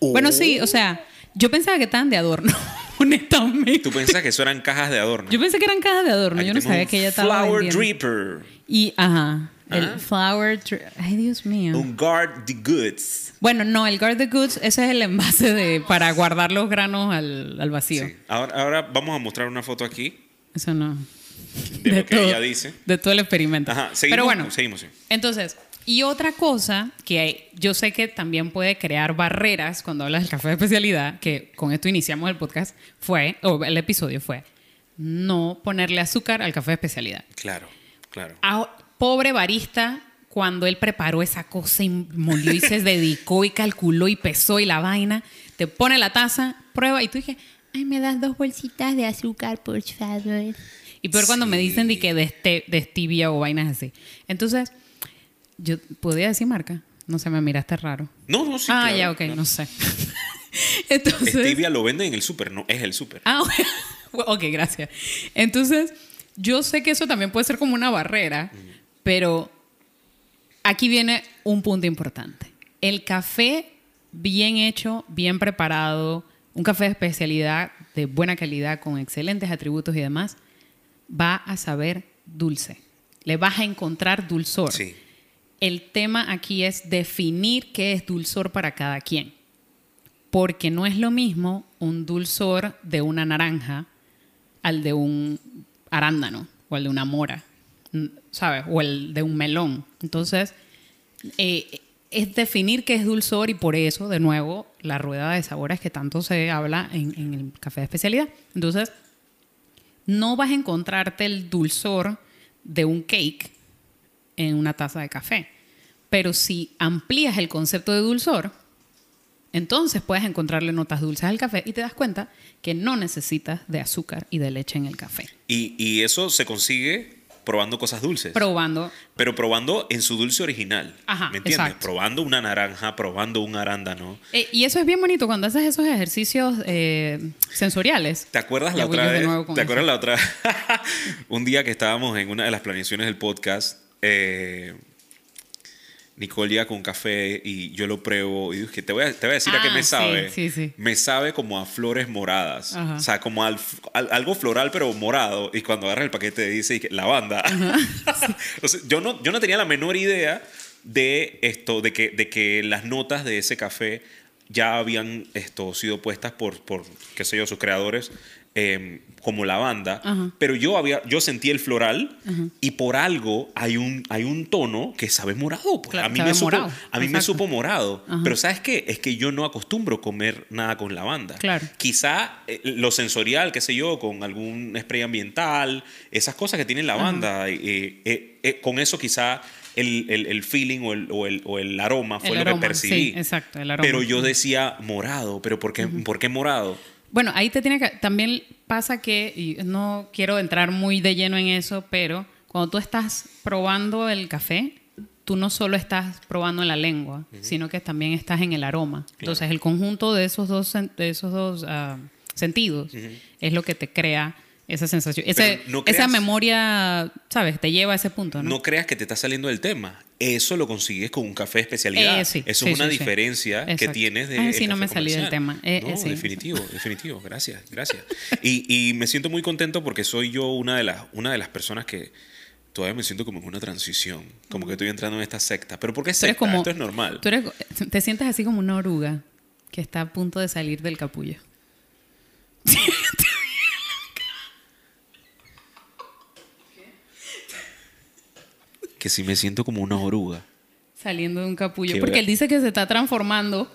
Bueno, 0.00 0.32
sí, 0.32 0.60
o 0.60 0.66
sea, 0.66 1.04
yo 1.34 1.50
pensaba 1.50 1.76
que 1.76 1.84
estaban 1.84 2.08
de 2.08 2.16
adorno, 2.16 2.56
honestamente. 2.98 3.80
Tú 3.80 3.90
pensás 3.90 4.22
que 4.22 4.28
eso 4.28 4.42
eran 4.42 4.60
cajas 4.60 4.90
de 4.90 4.98
adorno. 4.98 5.28
Yo 5.30 5.40
pensé 5.40 5.58
que 5.58 5.64
eran 5.64 5.80
cajas 5.80 6.04
de 6.04 6.12
adorno, 6.12 6.40
Aquí 6.40 6.48
yo 6.48 6.54
no 6.54 6.60
sabía 6.60 6.86
que 6.86 6.98
ella 7.00 7.08
estaba 7.08 7.42
Flower 7.42 7.64
vendiendo. 7.64 7.78
Dripper. 7.78 8.38
Y, 8.68 8.94
ajá, 8.96 9.50
el 9.70 9.84
Ah. 9.84 9.98
flower... 9.98 10.60
Ay, 10.98 11.16
Dios 11.16 11.44
mío. 11.46 11.76
Un 11.78 11.96
Guard 11.96 12.44
the 12.46 12.54
Goods. 12.54 13.34
Bueno, 13.40 13.64
no, 13.64 13.86
el 13.86 13.98
guard 13.98 14.16
the 14.16 14.26
goods, 14.26 14.56
ese 14.62 14.84
es 14.84 14.90
el 14.90 15.02
envase 15.02 15.52
de, 15.54 15.80
para 15.80 16.10
guardar 16.12 16.52
los 16.52 16.68
granos 16.68 17.14
al, 17.14 17.60
al 17.60 17.70
vacío. 17.70 18.06
Sí. 18.06 18.16
Ahora, 18.28 18.60
ahora 18.62 18.82
vamos 18.82 19.14
a 19.14 19.18
mostrar 19.18 19.46
una 19.48 19.62
foto 19.62 19.84
aquí 19.84 20.18
Eso 20.54 20.74
no. 20.74 20.96
de, 21.82 21.92
lo 21.92 22.06
que 22.06 22.24
ella 22.24 22.40
dice. 22.40 22.74
De 22.86 22.98
todo 22.98 23.12
el 23.12 23.18
experimento. 23.20 23.70
Ajá, 23.72 23.90
seguimos. 23.94 24.14
Pero 24.14 24.24
bueno, 24.24 24.50
seguimos. 24.50 24.80
sí. 24.80 24.86
Entonces, 25.08 25.56
y 25.86 26.02
otra 26.02 26.32
cosa 26.32 26.90
que 27.04 27.18
hay- 27.20 27.48
yo 27.54 27.72
sé 27.74 27.92
que 27.92 28.08
también 28.08 28.50
puede 28.50 28.76
crear 28.76 29.14
barreras 29.16 29.82
cuando 29.82 30.04
hablas 30.04 30.22
del 30.22 30.30
café 30.30 30.48
de 30.48 30.54
especialidad, 30.54 31.18
que 31.20 31.52
con 31.56 31.72
esto 31.72 31.88
iniciamos 31.88 32.28
el 32.28 32.36
podcast, 32.36 32.74
fue, 33.00 33.36
o 33.42 33.64
el 33.64 33.76
episodio 33.76 34.20
fue, 34.20 34.44
no 34.96 35.60
ponerle 35.62 36.00
azúcar 36.00 36.42
al 36.42 36.52
café 36.52 36.72
de 36.72 36.74
especialidad. 36.74 37.24
Claro, 37.36 37.68
claro. 38.10 38.34
Ah, 38.42 38.68
pobre 38.98 39.32
barista, 39.32 40.00
cuando 40.28 40.66
él 40.66 40.76
preparó 40.76 41.22
esa 41.22 41.44
cosa 41.44 41.82
y 41.82 41.88
molió 41.88 42.52
y 42.52 42.60
se 42.60 42.80
dedicó 42.82 43.44
y 43.44 43.50
calculó 43.50 44.08
y 44.08 44.16
pesó 44.16 44.60
y 44.60 44.66
la 44.66 44.80
vaina, 44.80 45.22
te 45.56 45.66
pone 45.66 45.98
la 45.98 46.12
taza, 46.12 46.56
prueba 46.74 47.02
y 47.02 47.08
tú 47.08 47.18
dije, 47.18 47.36
Ay, 47.74 47.84
me 47.84 48.00
das 48.00 48.20
dos 48.20 48.36
bolsitas 48.36 48.96
de 48.96 49.06
azúcar, 49.06 49.62
por 49.62 49.80
favor. 49.82 50.54
Y 51.02 51.08
peor 51.10 51.26
cuando 51.26 51.46
me 51.46 51.58
dicen 51.58 51.86
de 51.88 51.98
que 51.98 52.14
de, 52.14 52.22
este, 52.22 52.64
de 52.66 52.82
stevia 52.82 53.30
o 53.30 53.40
vainas 53.40 53.70
así. 53.70 53.92
Entonces, 54.26 54.72
yo 55.58 55.78
podía 56.00 56.28
decir 56.28 56.46
marca. 56.46 56.82
No 57.06 57.18
sé, 57.18 57.30
me 57.30 57.40
miraste 57.40 57.76
raro. 57.76 58.08
No, 58.26 58.44
no, 58.44 58.58
sí. 58.58 58.66
ah, 58.70 58.88
claro, 58.88 58.96
ya, 58.96 59.10
ok, 59.10 59.16
claro. 59.16 59.36
no 59.36 59.44
sé. 59.44 59.66
Entonces. 60.88 61.30
Stevia 61.30 61.70
lo 61.70 61.82
venden 61.82 62.08
en 62.08 62.14
el 62.14 62.22
súper, 62.22 62.52
no 62.52 62.64
es 62.68 62.82
el 62.82 62.92
súper. 62.92 63.22
Ah, 63.24 63.42
ok, 64.12 64.44
gracias. 64.50 64.90
Entonces, 65.34 65.94
yo 66.36 66.62
sé 66.62 66.82
que 66.82 66.90
eso 66.90 67.06
también 67.06 67.30
puede 67.30 67.44
ser 67.44 67.58
como 67.58 67.74
una 67.74 67.90
barrera, 67.90 68.50
pero 69.02 69.50
aquí 70.62 70.88
viene 70.88 71.22
un 71.44 71.62
punto 71.62 71.86
importante. 71.86 72.52
El 72.80 73.04
café 73.04 73.72
bien 74.12 74.56
hecho, 74.56 75.04
bien 75.08 75.38
preparado, 75.38 76.24
un 76.54 76.62
café 76.62 76.84
de 76.84 76.90
especialidad 76.90 77.72
de 77.94 78.06
buena 78.06 78.36
calidad, 78.36 78.80
con 78.80 78.98
excelentes 78.98 79.50
atributos 79.50 79.94
y 79.96 80.00
demás, 80.00 80.36
va 81.08 81.36
a 81.36 81.56
saber 81.56 82.04
dulce. 82.26 82.80
Le 83.24 83.36
vas 83.36 83.58
a 83.58 83.64
encontrar 83.64 84.28
dulzor. 84.28 84.72
Sí. 84.72 84.94
El 85.60 85.90
tema 85.90 86.30
aquí 86.30 86.62
es 86.62 86.88
definir 86.88 87.72
qué 87.72 87.92
es 87.92 88.06
dulzor 88.06 88.52
para 88.52 88.74
cada 88.74 89.00
quien. 89.00 89.34
Porque 90.30 90.70
no 90.70 90.86
es 90.86 90.96
lo 90.96 91.10
mismo 91.10 91.66
un 91.78 92.06
dulzor 92.06 92.78
de 92.82 93.02
una 93.02 93.24
naranja 93.24 93.86
al 94.62 94.82
de 94.82 94.92
un 94.92 95.40
arándano 95.90 96.46
o 96.68 96.76
al 96.76 96.84
de 96.84 96.88
una 96.88 97.04
mora, 97.04 97.44
¿sabes? 98.30 98.64
O 98.68 98.80
el 98.80 99.14
de 99.14 99.22
un 99.22 99.36
melón. 99.36 99.84
Entonces, 100.02 100.54
eh, 101.36 101.80
es 102.10 102.34
definir 102.34 102.84
qué 102.84 102.94
es 102.94 103.04
dulzor 103.04 103.50
y 103.50 103.54
por 103.54 103.76
eso, 103.76 104.08
de 104.08 104.20
nuevo, 104.20 104.66
la 104.80 104.98
rueda 104.98 105.32
de 105.32 105.42
sabores 105.42 105.80
que 105.80 105.90
tanto 105.90 106.22
se 106.22 106.50
habla 106.50 106.88
en, 106.92 107.34
el 107.34 107.52
café 107.60 107.80
de 107.80 107.84
especialidad. 107.84 108.28
Entonces, 108.54 108.92
no 110.06 110.36
vas 110.36 110.50
a 110.50 110.54
encontrarte 110.54 111.26
el 111.26 111.50
dulzor 111.50 112.18
de 112.64 112.84
un 112.84 113.02
cake 113.02 113.50
en 114.36 114.54
una 114.54 114.72
taza 114.72 115.00
de 115.00 115.08
café. 115.08 115.48
Pero 116.08 116.32
si 116.32 116.74
amplías 116.78 117.36
el 117.36 117.48
concepto 117.48 117.92
de 117.92 118.00
dulzor, 118.00 118.52
entonces 119.52 120.00
puedes 120.00 120.24
encontrarle 120.24 120.72
notas 120.72 121.00
dulces 121.02 121.24
al 121.24 121.38
café 121.38 121.62
y 121.66 121.72
te 121.72 121.82
das 121.82 121.92
cuenta 121.92 122.30
que 122.62 122.72
no 122.72 122.96
necesitas 122.96 123.60
de 123.68 123.80
azúcar 123.80 124.26
y 124.30 124.38
de 124.38 124.50
leche 124.50 124.78
en 124.78 124.86
el 124.86 124.96
café. 124.96 125.28
Y, 125.46 125.74
y 125.76 126.02
eso 126.02 126.30
se 126.30 126.46
consigue 126.46 127.17
probando 127.48 127.78
cosas 127.78 128.02
dulces. 128.02 128.34
Probando. 128.34 128.92
pero 129.16 129.34
probando 129.34 129.86
en 129.88 130.02
su 130.02 130.18
dulce 130.18 130.42
original. 130.42 130.94
Ajá, 131.06 131.30
¿Me 131.30 131.38
entiendes? 131.38 131.66
exacto. 131.66 131.86
Probando 131.86 132.20
una 132.20 132.42
naranja, 132.42 132.94
probando 132.94 133.40
un 133.40 133.56
arándano. 133.56 134.18
Eh, 134.34 134.46
y 134.52 134.64
eso 134.64 134.78
es 134.78 134.84
bien 134.84 135.00
bonito 135.00 135.26
cuando 135.26 135.46
haces 135.46 135.62
esos 135.62 135.86
ejercicios 135.86 136.56
eh, 136.66 137.30
sensoriales. 137.50 138.26
¿Te 138.30 138.36
acuerdas 138.36 138.74
la 138.74 138.84
otra 138.84 139.10
vez? 139.10 139.22
¿Te 139.22 139.24
eso. 139.24 139.60
acuerdas 139.62 139.86
la 139.86 139.94
otra? 139.94 140.16
Un 141.30 141.46
día 141.46 141.64
que 141.64 141.70
estábamos 141.70 142.18
en 142.18 142.28
una 142.28 142.44
de 142.44 142.50
las 142.50 142.60
planeaciones 142.60 143.06
del 143.06 143.16
podcast, 143.16 143.80
eh, 144.02 144.74
Nicole 146.18 146.50
llega 146.50 146.66
con 146.66 146.82
café 146.82 147.40
y 147.44 147.70
yo 147.72 147.86
lo 147.86 148.02
pruebo 148.02 148.52
y 148.52 148.58
dije, 148.62 148.82
te 148.82 148.92
voy 148.92 149.04
a, 149.04 149.12
te 149.12 149.26
voy 149.26 149.30
a 149.30 149.34
decir 149.34 149.54
a 149.54 149.62
qué 149.62 149.68
Ah, 149.68 149.72
me 149.74 149.82
sí, 149.82 149.96
sí, 150.30 150.50
sí, 150.50 150.50
sí. 150.50 150.72
Me 150.76 150.96
sabe 150.96 151.32
como 151.32 151.58
a 151.58 151.64
flores 151.66 152.08
moradas. 152.08 152.74
Ajá. 152.74 152.94
O 152.96 153.00
sea, 153.00 153.20
como 153.20 153.44
al- 153.44 153.58
al- 153.94 154.08
algo 154.10 154.34
floral 154.34 154.70
pero 154.70 154.92
morado. 154.94 155.50
Y 155.54 155.62
cuando 155.62 155.86
agarras 155.86 156.04
el 156.04 156.10
paquete 156.10 156.48
dice 156.48 156.80
lavanda. 156.90 157.42
Entonces, 158.56 158.86
yo, 158.88 159.00
no, 159.00 159.22
yo 159.22 159.32
no 159.32 159.40
tenía 159.40 159.56
la 159.56 159.64
menor 159.64 159.96
idea 159.96 160.42
de 160.84 161.38
esto, 161.42 161.80
de 161.80 161.92
que, 161.92 162.10
de 162.10 162.28
que 162.28 162.62
las 162.62 162.84
notas 162.84 163.24
de 163.24 163.38
ese 163.38 163.56
café 163.56 164.02
ya 164.48 164.78
habían 164.78 165.26
esto, 165.34 165.74
sido 165.74 166.00
puestas 166.00 166.32
por, 166.32 166.60
por, 166.62 166.82
qué 167.14 167.24
sé 167.24 167.36
yo, 167.36 167.46
sus 167.46 167.58
creadores 167.58 168.10
eh, 168.58 169.00
como 169.22 169.44
lavanda. 169.44 170.00
Ajá. 170.04 170.30
Pero 170.38 170.54
yo, 170.54 170.78
había, 170.78 171.02
yo 171.06 171.20
sentí 171.20 171.50
el 171.50 171.58
floral 171.58 172.16
y 172.60 172.70
por 172.72 172.96
algo 172.96 173.50
hay 173.54 173.76
un, 173.76 174.02
hay 174.08 174.24
un 174.24 174.46
tono 174.46 174.94
que 174.96 175.08
sabe 175.10 175.34
morado. 175.34 175.82
pues. 175.82 175.90
Claro, 175.90 176.06
a 176.06 176.08
mí, 176.08 176.20
me 176.20 176.32
supo, 176.32 176.44
morado. 176.46 176.66
a 176.92 176.98
mí 176.98 177.06
me 177.06 177.18
Exacto. 177.18 177.26
supo 177.26 177.46
morado. 177.48 178.04
Ajá. 178.08 178.20
Pero 178.24 178.36
¿sabes 178.36 178.60
qué? 178.60 178.84
Es 178.88 179.00
que 179.00 179.16
yo 179.16 179.30
no 179.32 179.44
acostumbro 179.44 180.00
comer 180.00 180.46
nada 180.50 180.76
con 180.76 180.94
lavanda. 180.94 181.34
Claro. 181.36 181.66
Quizá 181.76 182.38
eh, 182.46 182.60
lo 182.64 182.90
sensorial, 182.90 183.52
qué 183.52 183.60
sé 183.60 183.74
yo, 183.74 183.98
con 183.98 184.22
algún 184.22 184.76
spray 184.80 185.02
ambiental, 185.02 185.84
esas 186.10 186.34
cosas 186.36 186.56
que 186.58 186.64
tiene 186.64 186.82
lavanda, 186.84 187.48
eh, 187.50 188.00
eh, 188.04 188.38
eh, 188.42 188.60
con 188.62 188.78
eso 188.78 188.98
quizá 188.98 189.42
el, 189.76 190.06
el- 190.08 190.26
el 190.26 190.42
feeling 190.42 190.80
o 190.84 190.92
el, 190.94 191.08
o 191.10 191.26
el- 191.26 191.42
o 191.44 191.58
aroma 191.82 192.18
fue 192.20 192.30
El 192.30 192.34
lo 192.36 192.40
aroma, 192.42 192.60
que 192.60 192.66
percibí. 192.68 193.12
sí, 193.12 193.14
exacto, 193.16 193.60
el 193.60 193.70
aroma. 193.70 193.82
Pero 193.86 194.02
yo 194.02 194.22
decía 194.22 194.76
morado, 194.80 195.42
pero 195.42 195.58
¿por 195.58 195.72
qué, 195.72 195.86
¿por 195.86 196.18
qué 196.18 196.28
morado? 196.28 196.78
Bueno, 197.10 197.32
ahí 197.34 197.50
te 197.50 197.62
tiene 197.62 197.78
que. 197.78 197.88
También 198.00 198.42
pasa 198.66 199.00
que, 199.00 199.32
y 199.34 199.56
no 199.64 200.08
quiero 200.12 200.38
entrar 200.38 200.70
muy 200.70 201.00
de 201.00 201.14
lleno 201.14 201.36
en 201.38 201.48
eso, 201.48 201.84
pero 201.90 202.26
cuando 202.46 202.70
tú 202.70 202.78
estás 202.78 203.28
probando 203.42 204.08
el 204.08 204.28
café, 204.28 204.74
tú 205.24 205.36
no 205.36 205.50
solo 205.50 205.76
estás 205.76 206.20
probando 206.28 206.62
en 206.62 206.68
la 206.68 206.76
lengua, 206.76 207.24
sino 207.42 207.68
que 207.68 207.80
también 207.80 208.12
estás 208.12 208.40
en 208.40 208.52
el 208.52 208.64
aroma. 208.64 209.06
Entonces, 209.18 209.50
el 209.50 209.60
conjunto 209.60 210.14
de 210.14 210.24
esos 210.24 210.48
dos, 210.48 210.72
de 210.96 211.08
esos 211.10 211.32
dos 211.32 211.64
ah, 211.68 211.98
sentidos 212.34 212.92
es 213.40 213.52
lo 213.52 213.62
que 213.62 213.74
te 213.74 213.90
crea 213.92 214.34
esa 214.68 214.86
sensación. 214.86 215.24
Ese- 215.28 215.60
no 215.68 215.78
esa 215.86 216.04
creas- 216.04 216.10
memoria, 216.10 217.10
¿sabes? 217.30 217.58
Te 217.60 217.72
lleva 217.72 217.92
a 217.94 217.96
ese 217.96 218.10
punto, 218.10 218.42
¿no? 218.42 218.48
No 218.50 218.62
creas 218.62 218.86
que 218.86 218.96
te 218.96 219.04
está 219.04 219.16
saliendo 219.16 219.48
del 219.48 219.60
tema. 219.60 219.98
Eso 220.20 220.56
lo 220.56 220.66
consigues 220.66 221.10
con 221.12 221.24
un 221.24 221.32
café 221.34 221.58
de 221.58 221.62
especialidad. 221.62 222.20
Eh, 222.20 222.24
sí, 222.24 222.42
Eso 222.44 222.64
sí, 222.66 222.72
es 222.72 222.78
una 222.80 222.90
sí, 222.90 222.98
diferencia 222.98 223.64
que 223.66 223.72
Exacto. 223.72 223.92
tienes 223.92 224.28
de. 224.28 224.38
Ay, 224.40 224.52
sí, 224.52 224.66
no 224.66 224.76
me 224.76 224.88
salí 224.88 225.12
del 225.12 225.28
tema. 225.28 225.60
Eh, 225.62 225.80
no, 225.82 225.90
definitivo, 226.10 226.58
definitivo. 226.72 227.20
Gracias, 227.20 227.62
gracias. 227.70 228.02
Y, 228.42 228.88
y 228.88 228.94
me 228.94 229.06
siento 229.06 229.30
muy 229.30 229.42
contento 229.42 229.84
porque 229.84 230.02
soy 230.02 230.30
yo 230.32 230.46
una 230.48 230.76
de 230.76 230.82
las, 230.82 231.02
una 231.12 231.30
de 231.30 231.38
las 231.38 231.48
personas 231.48 231.84
que 231.86 232.10
todavía 232.72 232.94
me 232.94 233.04
siento 233.04 233.24
como 233.24 233.38
en 233.38 233.44
una 233.46 233.60
transición. 233.60 234.24
Como 234.50 234.66
que 234.66 234.72
estoy 234.72 234.88
entrando 234.88 235.16
en 235.18 235.22
esta 235.22 235.38
secta. 235.38 235.78
Pero 235.78 235.92
¿por 235.94 236.04
qué 236.04 236.12
secta? 236.12 236.36
como- 236.36 236.58
Esto 236.58 236.70
es 236.70 236.76
normal. 236.76 237.20
Tú 237.22 237.28
eres- 237.28 237.44
te 237.90 238.00
sientes 238.00 238.26
así 238.26 238.42
como 238.42 238.58
una 238.58 238.74
oruga 238.76 239.22
que 239.70 239.80
está 239.80 240.00
a 240.00 240.12
punto 240.12 240.40
de 240.40 240.48
salir 240.48 240.82
del 240.82 240.96
capullo. 240.98 241.36
Que 248.98 249.08
si 249.08 249.22
me 249.22 249.36
siento 249.36 249.64
como 249.64 249.82
una 249.82 249.96
oruga. 249.98 250.44
Saliendo 250.94 251.40
de 251.40 251.46
un 251.46 251.56
capullo. 251.56 251.94
Qué 251.94 252.00
Porque 252.00 252.18
él 252.18 252.26
dice 252.26 252.48
que 252.48 252.60
se 252.60 252.68
está 252.68 252.86
transformando. 252.86 253.72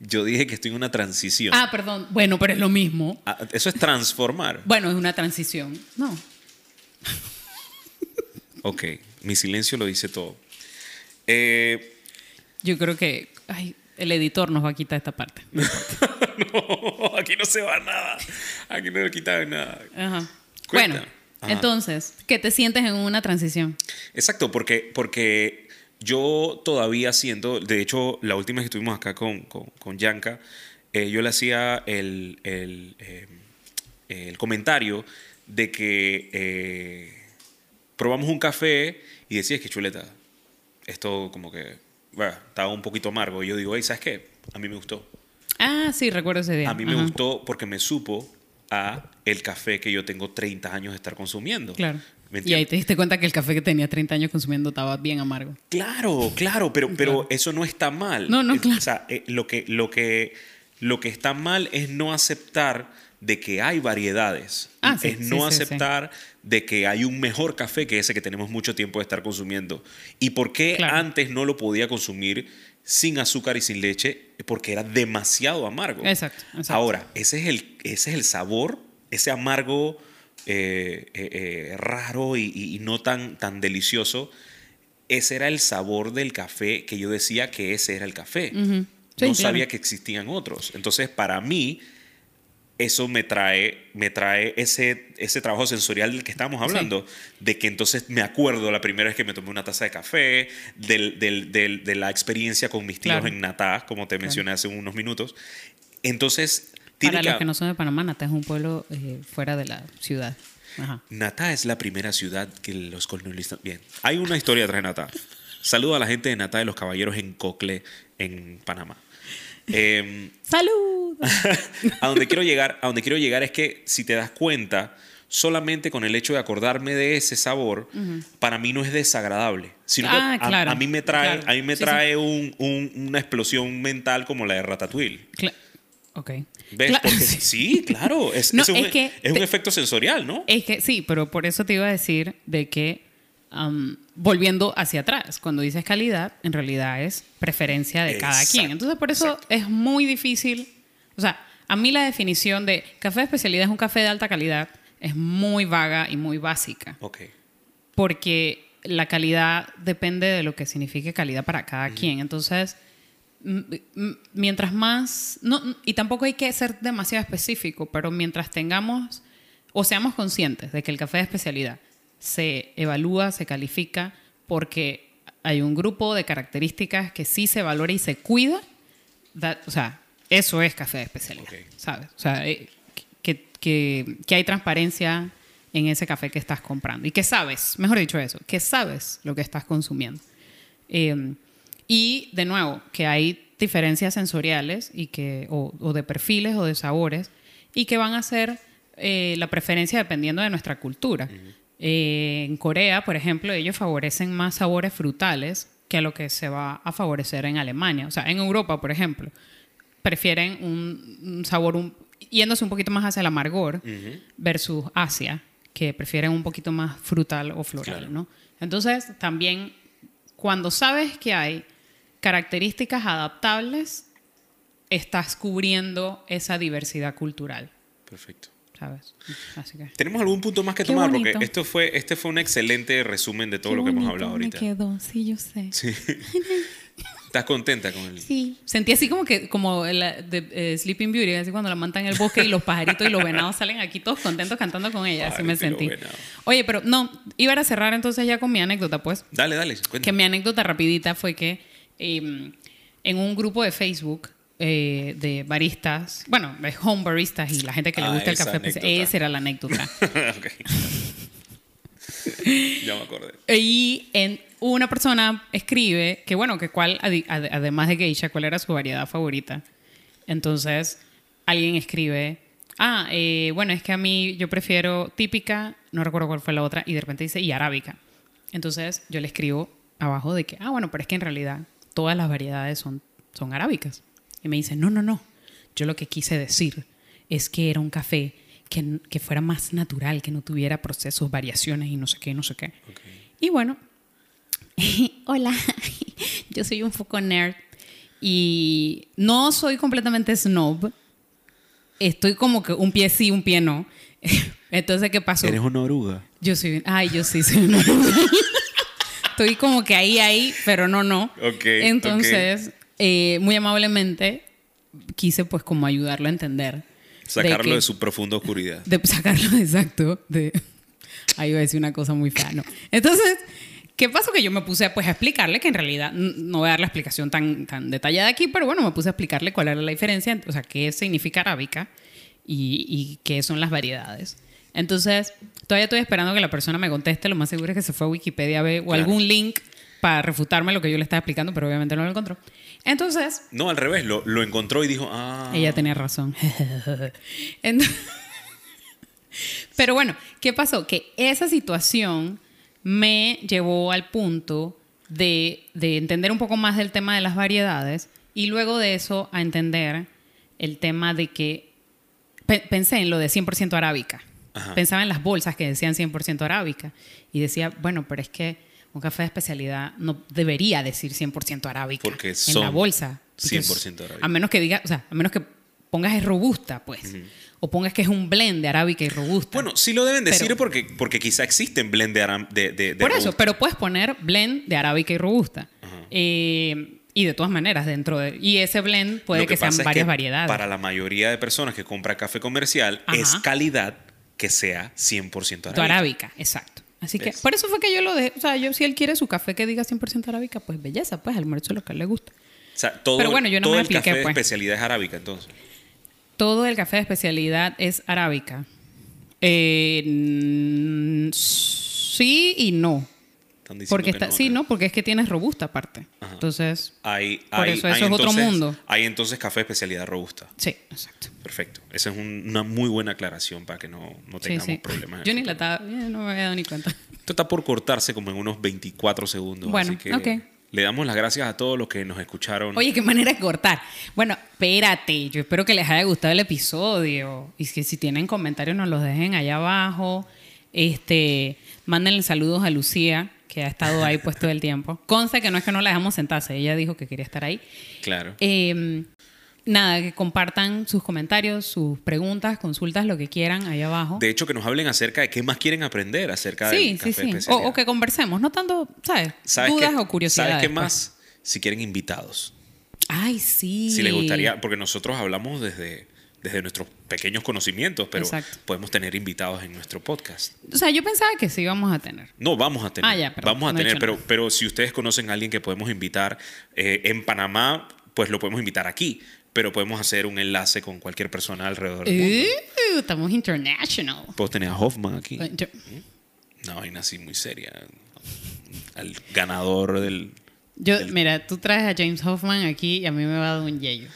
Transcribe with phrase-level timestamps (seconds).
[0.00, 1.54] Yo dije que estoy en una transición.
[1.54, 2.06] Ah, perdón.
[2.10, 3.22] Bueno, pero es lo mismo.
[3.24, 4.60] Ah, Eso es transformar.
[4.64, 5.78] Bueno, es una transición.
[5.96, 6.16] No.
[8.62, 8.84] Ok,
[9.22, 10.36] mi silencio lo dice todo.
[11.26, 11.96] Eh,
[12.62, 15.42] Yo creo que ay, el editor nos va a quitar esta parte.
[15.52, 18.18] no, aquí no se va nada.
[18.68, 19.80] Aquí no le quitan nada.
[19.96, 20.28] Ajá.
[20.66, 20.96] Cuenta.
[20.98, 21.12] Bueno,
[21.44, 21.52] Ajá.
[21.52, 23.76] entonces, que te sientes en una transición.
[24.14, 25.68] Exacto, porque, porque
[26.00, 30.40] yo todavía siento, de hecho, la última vez que estuvimos acá con, con, con Yanka,
[30.92, 33.26] eh, yo le hacía el, el, eh,
[34.08, 35.04] el comentario
[35.46, 37.12] de que eh,
[37.96, 40.04] probamos un café y decías que chuleta,
[40.86, 43.42] esto como que bueno, estaba un poquito amargo.
[43.42, 44.28] Y yo digo, hey, ¿sabes qué?
[44.52, 45.06] A mí me gustó.
[45.58, 46.70] Ah, sí, recuerdo ese día.
[46.70, 48.28] A mí me gustó porque me supo
[48.74, 51.72] a el café que yo tengo 30 años de estar consumiendo.
[51.74, 52.00] Claro.
[52.30, 54.96] ¿Me Y ahí te diste cuenta que el café que tenía 30 años consumiendo estaba
[54.96, 55.56] bien amargo.
[55.68, 57.26] Claro, claro, pero, pero Claro.
[57.30, 58.28] eso no está mal.
[58.30, 58.78] No, no, claro.
[58.78, 60.34] O sea, eh, lo, que, lo, que,
[60.80, 64.68] lo que está mal es no aceptar de que hay variedades.
[64.82, 65.62] Ah, sí, es no sí, sí.
[65.62, 66.10] aceptar
[66.42, 69.82] de que hay un mejor café que ese que tenemos mucho tiempo de estar consumiendo.
[70.18, 70.96] ¿Y por qué Claro.
[70.96, 72.48] antes no lo podía consumir
[72.84, 74.30] sin azúcar y sin leche?
[74.46, 76.04] Porque era demasiado amargo.
[76.04, 76.74] Exacto, exacto.
[76.74, 78.78] Ahora, ese es el, ese es el sabor,
[79.10, 79.98] ese amargo
[80.46, 84.30] eh, eh, eh, raro y, no tan, tan delicioso.
[85.08, 88.50] Ese era el sabor del café que yo decía que ese era el café.
[88.50, 89.34] Sí, no claro.
[89.34, 90.72] sabía que existían otros.
[90.74, 91.80] Entonces, para mí,
[92.76, 97.06] eso me trae, me trae ese, ese trabajo sensorial del que estábamos hablando,
[97.40, 100.48] de que entonces me acuerdo la primera vez que me tomé una taza de café,
[100.76, 103.28] del, del- del- de la experiencia con mis tíos Claro.
[103.28, 105.34] en Natá, como te mencioné hace unos minutos.
[106.02, 109.20] Entonces, tiene Para que- los que no son de Panamá, Nata es un pueblo eh,
[109.28, 110.36] fuera de la ciudad.
[110.78, 111.00] Ajá.
[111.10, 113.60] Natá es la primera ciudad que los colonialistas...
[113.62, 115.08] Bien, hay una historia tras Natá.
[115.62, 117.84] Saludo a la gente de Natá de los Caballeros en Cocle,
[118.18, 118.96] en Panamá.
[119.66, 121.16] Em, ¡Salud!
[122.00, 124.96] a donde quiero llegar, a donde quiero llegar es que si te das cuenta,
[125.28, 127.88] solamente con el hecho de acordarme de ese sabor,
[128.38, 131.50] para mí no es desagradable, sino que Ah, a- claro, a, mí me trae, claro.
[131.50, 131.84] a mí me Sí, sí.
[131.84, 135.26] trae un- un- una explosión mental como la de Ratatouille.
[135.36, 135.54] Cla-
[136.16, 136.30] Ok.
[136.70, 136.92] ¿Ves?
[136.92, 138.32] Cla- Porque sí, claro.
[138.32, 140.44] Es, No, es un, es que es un te- efecto sensorial, ¿no?
[140.46, 143.02] Es que sí, pero por eso te iba a decir de que,
[144.14, 148.70] volviendo hacia atrás, cuando dices calidad, en realidad es preferencia de cada quien.
[148.70, 149.46] Entonces, por eso exacto.
[149.50, 150.68] es muy difícil.
[151.16, 154.28] O sea, a mí la definición de café de especialidad es un café de alta
[154.28, 154.68] calidad
[155.00, 156.96] es muy vaga y muy básica.
[157.00, 157.18] Ok.
[157.94, 162.20] porque la calidad depende de lo que signifique calidad para cada quien.
[162.20, 162.76] Entonces,
[164.32, 169.22] mientras más, no, y tampoco hay que ser demasiado específico, pero mientras tengamos
[169.72, 171.78] o seamos conscientes de que el café de especialidad
[172.24, 174.14] se evalúa, se califica,
[174.46, 175.10] porque
[175.42, 178.60] hay un grupo de características que sí se valora y se cuida,
[179.38, 181.46] that- o sea, eso es café de especialidad.
[181.76, 182.06] ¿sabes?
[182.16, 182.68] O sea, eh,
[183.22, 185.30] que, que, que hay transparencia
[185.74, 189.34] en ese café que estás comprando y que sabes, mejor dicho eso, que sabes lo
[189.34, 190.20] que estás consumiendo.
[190.88, 191.34] Eh,
[191.88, 196.74] y de nuevo, que hay diferencias sensoriales y que, o, o de perfiles o de
[196.74, 197.30] sabores
[197.74, 198.58] y que van a ser
[198.96, 201.28] eh, la preferencia dependiendo de nuestra cultura.
[201.78, 206.48] Eh, en Corea, por ejemplo, ellos favorecen más sabores frutales que a lo que se
[206.48, 208.06] va a favorecer en Alemania.
[208.06, 209.30] O sea, en Europa, por ejemplo,
[210.02, 211.94] prefieren un, un sabor, un-
[212.30, 213.82] yéndose un poquito más hacia el amargor,
[214.36, 218.10] versus Asia, que prefieren un poquito más frutal o floral, Claro.
[218.12, 218.28] ¿no?
[218.60, 219.72] Entonces, también,
[220.36, 221.64] cuando sabes que hay
[222.20, 224.10] características adaptables,
[224.90, 227.70] estás cubriendo esa diversidad cultural,
[228.08, 228.48] Perfecto.
[228.84, 229.14] ¿Sabes?
[229.56, 229.84] Así que...
[229.96, 231.10] ¿Tenemos algún punto más que Qué tomar?
[231.10, 231.32] bonito.
[231.32, 234.58] Porque esto fue, este fue un excelente resumen de todo lo que hemos hablado ahorita.
[234.58, 235.68] quedó, sí, yo sé.
[235.72, 235.94] Sí.
[237.26, 238.56] ¿Estás contenta con el Sí.
[238.64, 242.12] Sentí así como que, como la de eh, Sleeping Beauty, así cuando la mantan en
[242.12, 245.28] el bosque y los pajaritos y los venados salen aquí todos contentos cantando con ella.
[245.28, 245.90] Así me sentí.
[246.44, 249.24] Oye, pero no, iba a cerrar entonces ya con mi anécdota, pues.
[249.32, 249.74] Dale, dale.
[249.74, 250.16] Que cuéntame.
[250.16, 251.60] mi anécdota rapidita fue que
[251.98, 252.52] eh,
[253.02, 257.92] en un grupo de Facebook eh, de baristas, bueno, de home baristas y la gente
[257.92, 259.02] que le Ah, gusta el café, pues, anécdota.
[259.02, 259.88] esa era la anécdota.
[262.84, 263.34] Ya me acordé.
[263.48, 268.44] Y en una persona escribe que, bueno, que cuál, adi- ade- además de geisha, cuál
[268.44, 269.62] era su variedad favorita.
[270.26, 271.00] Entonces,
[271.46, 272.38] alguien escribe,
[272.78, 276.62] ah, eh, bueno, es que a mí yo prefiero típica, no recuerdo cuál fue la
[276.62, 277.96] otra, y de repente dice, y arábica.
[278.52, 281.60] Entonces, yo le escribo abajo de que, ah, bueno, pero es que en realidad
[281.94, 284.02] todas las variedades son, son arábicas.
[284.44, 285.20] Y me dice, no, no, no.
[285.74, 286.84] Yo lo que quise decir
[287.28, 288.34] es que era un café
[288.68, 292.42] que, que fuera más natural, que no tuviera procesos, variaciones y no sé qué, no
[292.42, 292.72] sé qué.
[293.40, 293.76] Y bueno,
[295.26, 295.52] hola,
[296.50, 297.54] yo soy un poco nerd
[298.20, 300.92] y no soy completamente snob.
[301.98, 303.86] Estoy como que un pie sí, un pie no.
[304.70, 305.46] Entonces, ¿qué pasó?
[305.46, 306.24] una oruga.
[306.40, 308.14] Yo soy, ay, yo sí soy una oruga.
[309.30, 311.24] Estoy como que ahí, ahí, pero no, no.
[311.42, 312.72] Ok, Entonces,
[313.06, 314.42] eh, muy amablemente
[315.16, 316.82] quise pues como ayudarlo a entender.
[317.26, 318.82] Sacarlo que- de su profunda oscuridad.
[318.86, 320.52] de sacarlo exacto de
[321.36, 323.38] ahí iba a decir una cosa muy fea no entonces
[323.96, 326.70] qué pasó que yo me puse pues a explicarle que en realidad no voy a
[326.72, 329.80] dar la explicación tan tan detallada aquí pero bueno me puse a explicarle cuál era
[329.80, 331.88] la diferencia o sea qué significa arábica
[332.46, 334.36] y, y qué son las variedades
[334.74, 335.32] entonces
[335.66, 338.06] todavía estoy esperando que la persona me conteste lo más seguro es que se fue
[338.06, 339.02] a Wikipedia a ver o Claro.
[339.02, 339.60] algún link
[340.02, 342.36] para refutarme lo que yo le estaba explicando pero obviamente no lo encontró
[342.84, 344.04] entonces No, al revés.
[344.04, 345.50] Lo, lo encontró y dijo, ah.
[345.54, 346.34] ella tenía razón.
[347.62, 347.88] Ent-
[349.76, 350.86] Pero bueno, ¿qué pasó?
[350.86, 352.38] Que esa situación
[352.82, 358.08] me llevó al punto de, de entender un poco más del tema de las variedades
[358.34, 360.06] y luego de eso a entender
[360.58, 361.72] el tema de que
[362.46, 364.22] pe- pensé en lo de 100% arábica.
[364.54, 364.74] Ajá.
[364.74, 366.92] Pensaba en las bolsas que decían 100% arábica
[367.32, 368.56] y decía, bueno, pero es que
[368.94, 373.20] un café de especialidad no debería decir 100% arábica Porque en son la bolsa.
[373.38, 374.24] 100% arábica.
[374.24, 375.42] A menos que diga, o sea, a menos que
[375.90, 377.00] pongas es robusta, pues.
[377.60, 379.50] O pongas que es un blend de arábica y robusta.
[379.52, 382.94] Bueno, sí lo deben decir Pero- porque, porque quizá existen blend de, aram- de, de-
[382.94, 383.36] de Por eso, robusta.
[383.38, 385.68] pero puedes poner blend de arábica y robusta.
[386.10, 388.36] Eh, y de todas maneras, dentro de.
[388.40, 390.48] Y ese blend puede que, sean es varias que variedades.
[390.48, 393.16] Para la mayoría de personas que compra café comercial, Ajá.
[393.20, 393.96] es calidad
[394.36, 395.84] que sea 100% Tu arábica.
[395.84, 396.82] arábica, exacto.
[397.00, 397.40] Así que ¿Ves?
[397.40, 398.32] por eso fue que yo lo dejé.
[398.36, 401.36] O sea, yo, si él quiere su café que diga 100% arábica, pues belleza, pues
[401.36, 402.32] almuerzo lo que a él le gusta.
[402.32, 404.34] O sea, todo, Pero bueno, yo no todo me el apliqué, café pues.
[404.34, 405.48] de especialidad es arábica, entonces.
[406.36, 408.64] Todo el café de especialidad es arábica.
[409.40, 410.02] Eh,
[411.32, 413.06] sí y no.
[413.74, 414.54] Están diciendo Porque que está, no, sí, acá.
[414.54, 416.06] no, porque es que tienes robusta aparte.
[416.20, 416.34] Ajá.
[416.34, 418.76] Entonces, Hay, Por eso, hay eso es otro mundo.
[418.86, 420.48] Hay entonces café especialidad robusta.
[420.56, 421.28] sí, exacto.
[421.42, 421.80] Perfecto.
[421.92, 424.78] Esa es un- una muy buena aclaración para que no, no tengamos sí.
[424.78, 425.22] problemas.
[425.24, 426.90] Yo el ni la estaba, eh, no me había dado ni cuenta.
[427.12, 429.70] Esto está por cortarse como en unos 24 segundos.
[429.70, 430.54] Bueno, así que.
[430.70, 432.76] Le damos las gracias a todos los que nos escucharon.
[432.76, 433.80] Oye, qué manera de cortar.
[434.16, 437.52] Bueno, espérate, yo espero que les haya gustado el episodio.
[437.58, 440.26] Y que si tienen comentarios nos los dejen allá abajo.
[440.72, 441.56] Este,
[441.86, 445.00] mándenle saludos a Lucía, que ha estado ahí pues todo el tiempo.
[445.06, 447.60] Consta que no es que no la dejamos sentarse, ella dijo que quería estar ahí.
[448.02, 448.34] Claro.
[448.40, 449.04] Eh,
[449.66, 454.18] nada, que compartan sus comentarios, sus preguntas, consultas, lo que quieran ahí abajo.
[454.20, 456.96] De hecho, que nos hablen acerca de qué más quieren aprender acerca sí, del sí,
[456.98, 457.20] café sí.
[457.22, 457.68] O, especialidad.
[457.68, 459.32] o que conversemos, no tanto, ¿sabes?
[459.44, 460.52] ¿Sabes Dudas o curiosidades.
[460.52, 460.84] ¿Sabes qué pues.
[460.84, 461.16] más?
[461.42, 462.54] Si quieren invitados.
[463.08, 463.90] Ay, sí.
[463.90, 466.06] Si les gustaría, porque nosotros hablamos desde,
[466.44, 468.58] desde nuestros pequeños conocimientos, pero Exacto.
[468.66, 470.52] podemos tener invitados en nuestro podcast.
[470.70, 472.28] O sea, yo pensaba que sí íbamos a tener.
[472.38, 473.10] No, vamos a tener.
[473.10, 475.60] Ah, ya, perdón, vamos a no tener, pero, pero si ustedes conocen a alguien que
[475.62, 476.36] podemos invitar
[476.76, 479.20] eh, en Panamá, pues lo podemos invitar aquí.
[479.54, 482.48] Pero podemos hacer un enlace con cualquier persona alrededor del mundo.
[482.94, 484.26] Uh, estamos international.
[484.36, 485.38] Puedo tener a Hoffman aquí.
[485.56, 485.68] Yo-
[486.64, 487.72] Una vaina así muy seria.
[488.96, 490.32] Al ganador del.
[490.76, 493.54] Yo, del- mira, tú traes a James Hoffman aquí y a mí me va a
[493.54, 494.08] dar un yello.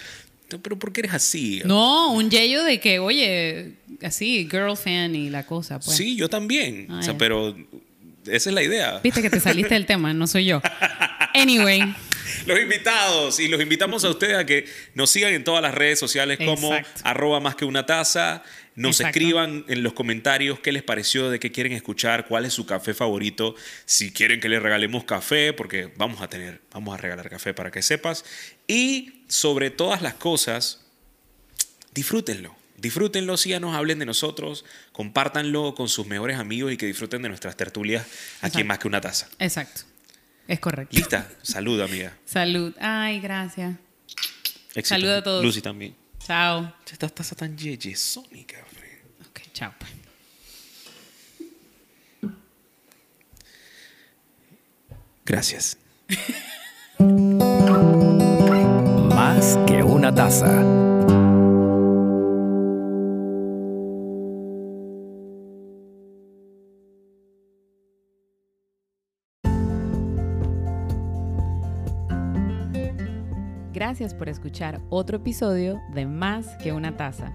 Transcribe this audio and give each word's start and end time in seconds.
Pero 0.63 0.79
¿por 0.79 0.93
qué 0.93 1.01
eres 1.01 1.13
así? 1.15 1.61
No, 1.65 2.13
un 2.13 2.31
yello 2.31 2.65
de 2.65 2.81
que, 2.81 2.99
oye, 2.99 3.75
así, 4.03 4.49
girl 4.51 4.77
fan 4.77 5.15
y 5.15 5.29
la 5.29 5.45
cosa, 5.45 5.79
pues. 5.79 5.97
Sí, 5.97 6.17
yo 6.17 6.29
también. 6.31 6.87
Ah, 6.89 6.99
o 7.01 7.03
sea, 7.03 7.19
pero 7.19 7.55
esa 8.27 8.51
es 8.51 8.55
la 8.55 8.63
idea. 8.63 9.01
Viste 9.03 9.21
que 9.23 9.31
te 9.31 9.41
saliste 9.41 9.75
del 9.75 9.87
tema, 9.87 10.15
no 10.15 10.27
soy 10.27 10.47
yo. 10.47 10.61
Anyway, 11.35 11.81
Los 12.47 12.59
invitados. 12.59 13.39
Y 13.39 13.49
los 13.49 13.61
invitamos 13.61 14.03
a 14.05 14.09
ustedes 14.11 14.37
a 14.37 14.47
que 14.47 14.65
nos 14.95 15.11
sigan 15.11 15.33
en 15.35 15.45
todas 15.45 15.63
las 15.63 15.75
redes 15.75 15.99
sociales 15.99 16.39
como 16.39 16.75
Exacto. 16.75 17.03
arroba 17.05 17.39
más 17.39 17.55
que 17.55 17.65
una 17.65 17.87
taza. 17.87 18.43
Nos 18.79 19.01
Exacto. 19.01 19.19
escriban 19.19 19.65
en 19.67 19.83
los 19.83 19.93
comentarios 19.93 20.61
qué 20.61 20.71
les 20.71 20.85
pareció, 20.85 21.31
de 21.31 21.41
qué 21.41 21.51
quieren 21.51 21.73
escuchar, 21.73 22.27
cuál 22.29 22.45
es 22.45 22.53
su 22.55 22.65
café 22.65 22.95
favorito. 22.95 23.57
Si 23.87 24.13
quieren 24.13 24.41
que 24.41 24.49
les 24.49 24.63
regalemos 24.63 25.03
café, 25.03 25.53
porque 25.53 25.93
vamos 25.97 26.23
a 26.23 26.29
tener, 26.29 26.61
vamos 26.73 26.95
a 26.95 26.97
regalar 26.97 27.29
café 27.29 27.53
para 27.55 27.73
que 27.73 27.83
sepas. 27.83 28.25
Y 28.69 29.25
sobre 29.27 29.71
todas 29.71 30.01
las 30.01 30.15
cosas, 30.15 30.85
disfrútenlo. 31.93 32.55
Disfrútenlo, 32.77 33.37
síganos, 33.37 33.75
hablen 33.75 33.99
de 33.99 34.07
nosotros, 34.07 34.65
compártanlo 34.93 35.75
con 35.75 35.89
sus 35.89 36.07
mejores 36.07 36.39
amigos 36.39 36.73
y 36.73 36.77
que 36.77 36.87
disfruten 36.87 37.21
de 37.23 37.29
nuestras 37.29 37.57
tertulias 37.57 38.03
aquí 38.05 38.13
Exacto. 38.37 38.59
en 38.61 38.67
Más 38.69 38.79
que 38.79 38.87
una 38.89 39.01
taza. 39.01 39.29
exacto. 39.41 39.81
Es 40.47 40.61
correcto. 40.61 40.97
¿Lista? 40.97 41.29
Salud, 41.43 41.81
amiga. 41.81 42.17
Salud. 42.25 42.73
Ay, 42.81 43.19
gracias. 43.21 43.77
Éxito. 44.75 44.89
Salud 45.01 45.09
a 45.11 45.23
todos. 45.23 45.45
Lucy 45.45 45.61
también. 45.61 45.95
Chao. 46.29 46.71
Esta 46.85 47.09
taza 47.09 47.35
tan 47.35 47.57
yeyesónica. 47.57 48.59
Ok, 49.31 49.41
chao. 49.55 49.73
pues. 49.79 49.91
Gracias. 55.25 55.79
Más 59.09 59.59
que 59.67 59.83
una 59.83 60.15
taza. 60.15 60.88
Gracias 73.79 74.13
por 74.13 74.29
escuchar 74.29 74.81
otro 74.91 75.19
episodio 75.19 75.81
de 75.95 76.05
Más 76.05 76.57
que 76.57 76.73
una 76.73 76.97
taza. 76.97 77.33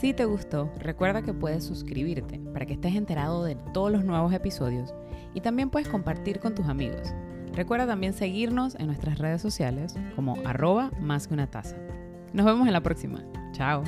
Si 0.00 0.14
te 0.14 0.24
gustó, 0.24 0.72
recuerda 0.78 1.22
que 1.22 1.34
puedes 1.34 1.64
suscribirte 1.64 2.38
para 2.52 2.64
que 2.64 2.74
estés 2.74 2.94
enterado 2.94 3.42
de 3.42 3.56
todos 3.56 3.90
los 3.90 4.04
nuevos 4.04 4.32
episodios 4.32 4.94
y 5.34 5.40
también 5.40 5.68
puedes 5.68 5.88
compartir 5.88 6.38
con 6.38 6.54
tus 6.54 6.66
amigos. 6.66 7.12
Recuerda 7.54 7.88
también 7.88 8.12
seguirnos 8.12 8.76
en 8.76 8.86
nuestras 8.86 9.18
redes 9.18 9.42
sociales 9.42 9.96
como 10.14 10.36
arroba 10.44 10.92
más 11.00 11.26
que 11.26 11.34
una 11.34 11.50
taza. 11.50 11.74
Nos 12.32 12.46
vemos 12.46 12.68
en 12.68 12.72
la 12.72 12.84
próxima. 12.84 13.24
Chao. 13.50 13.82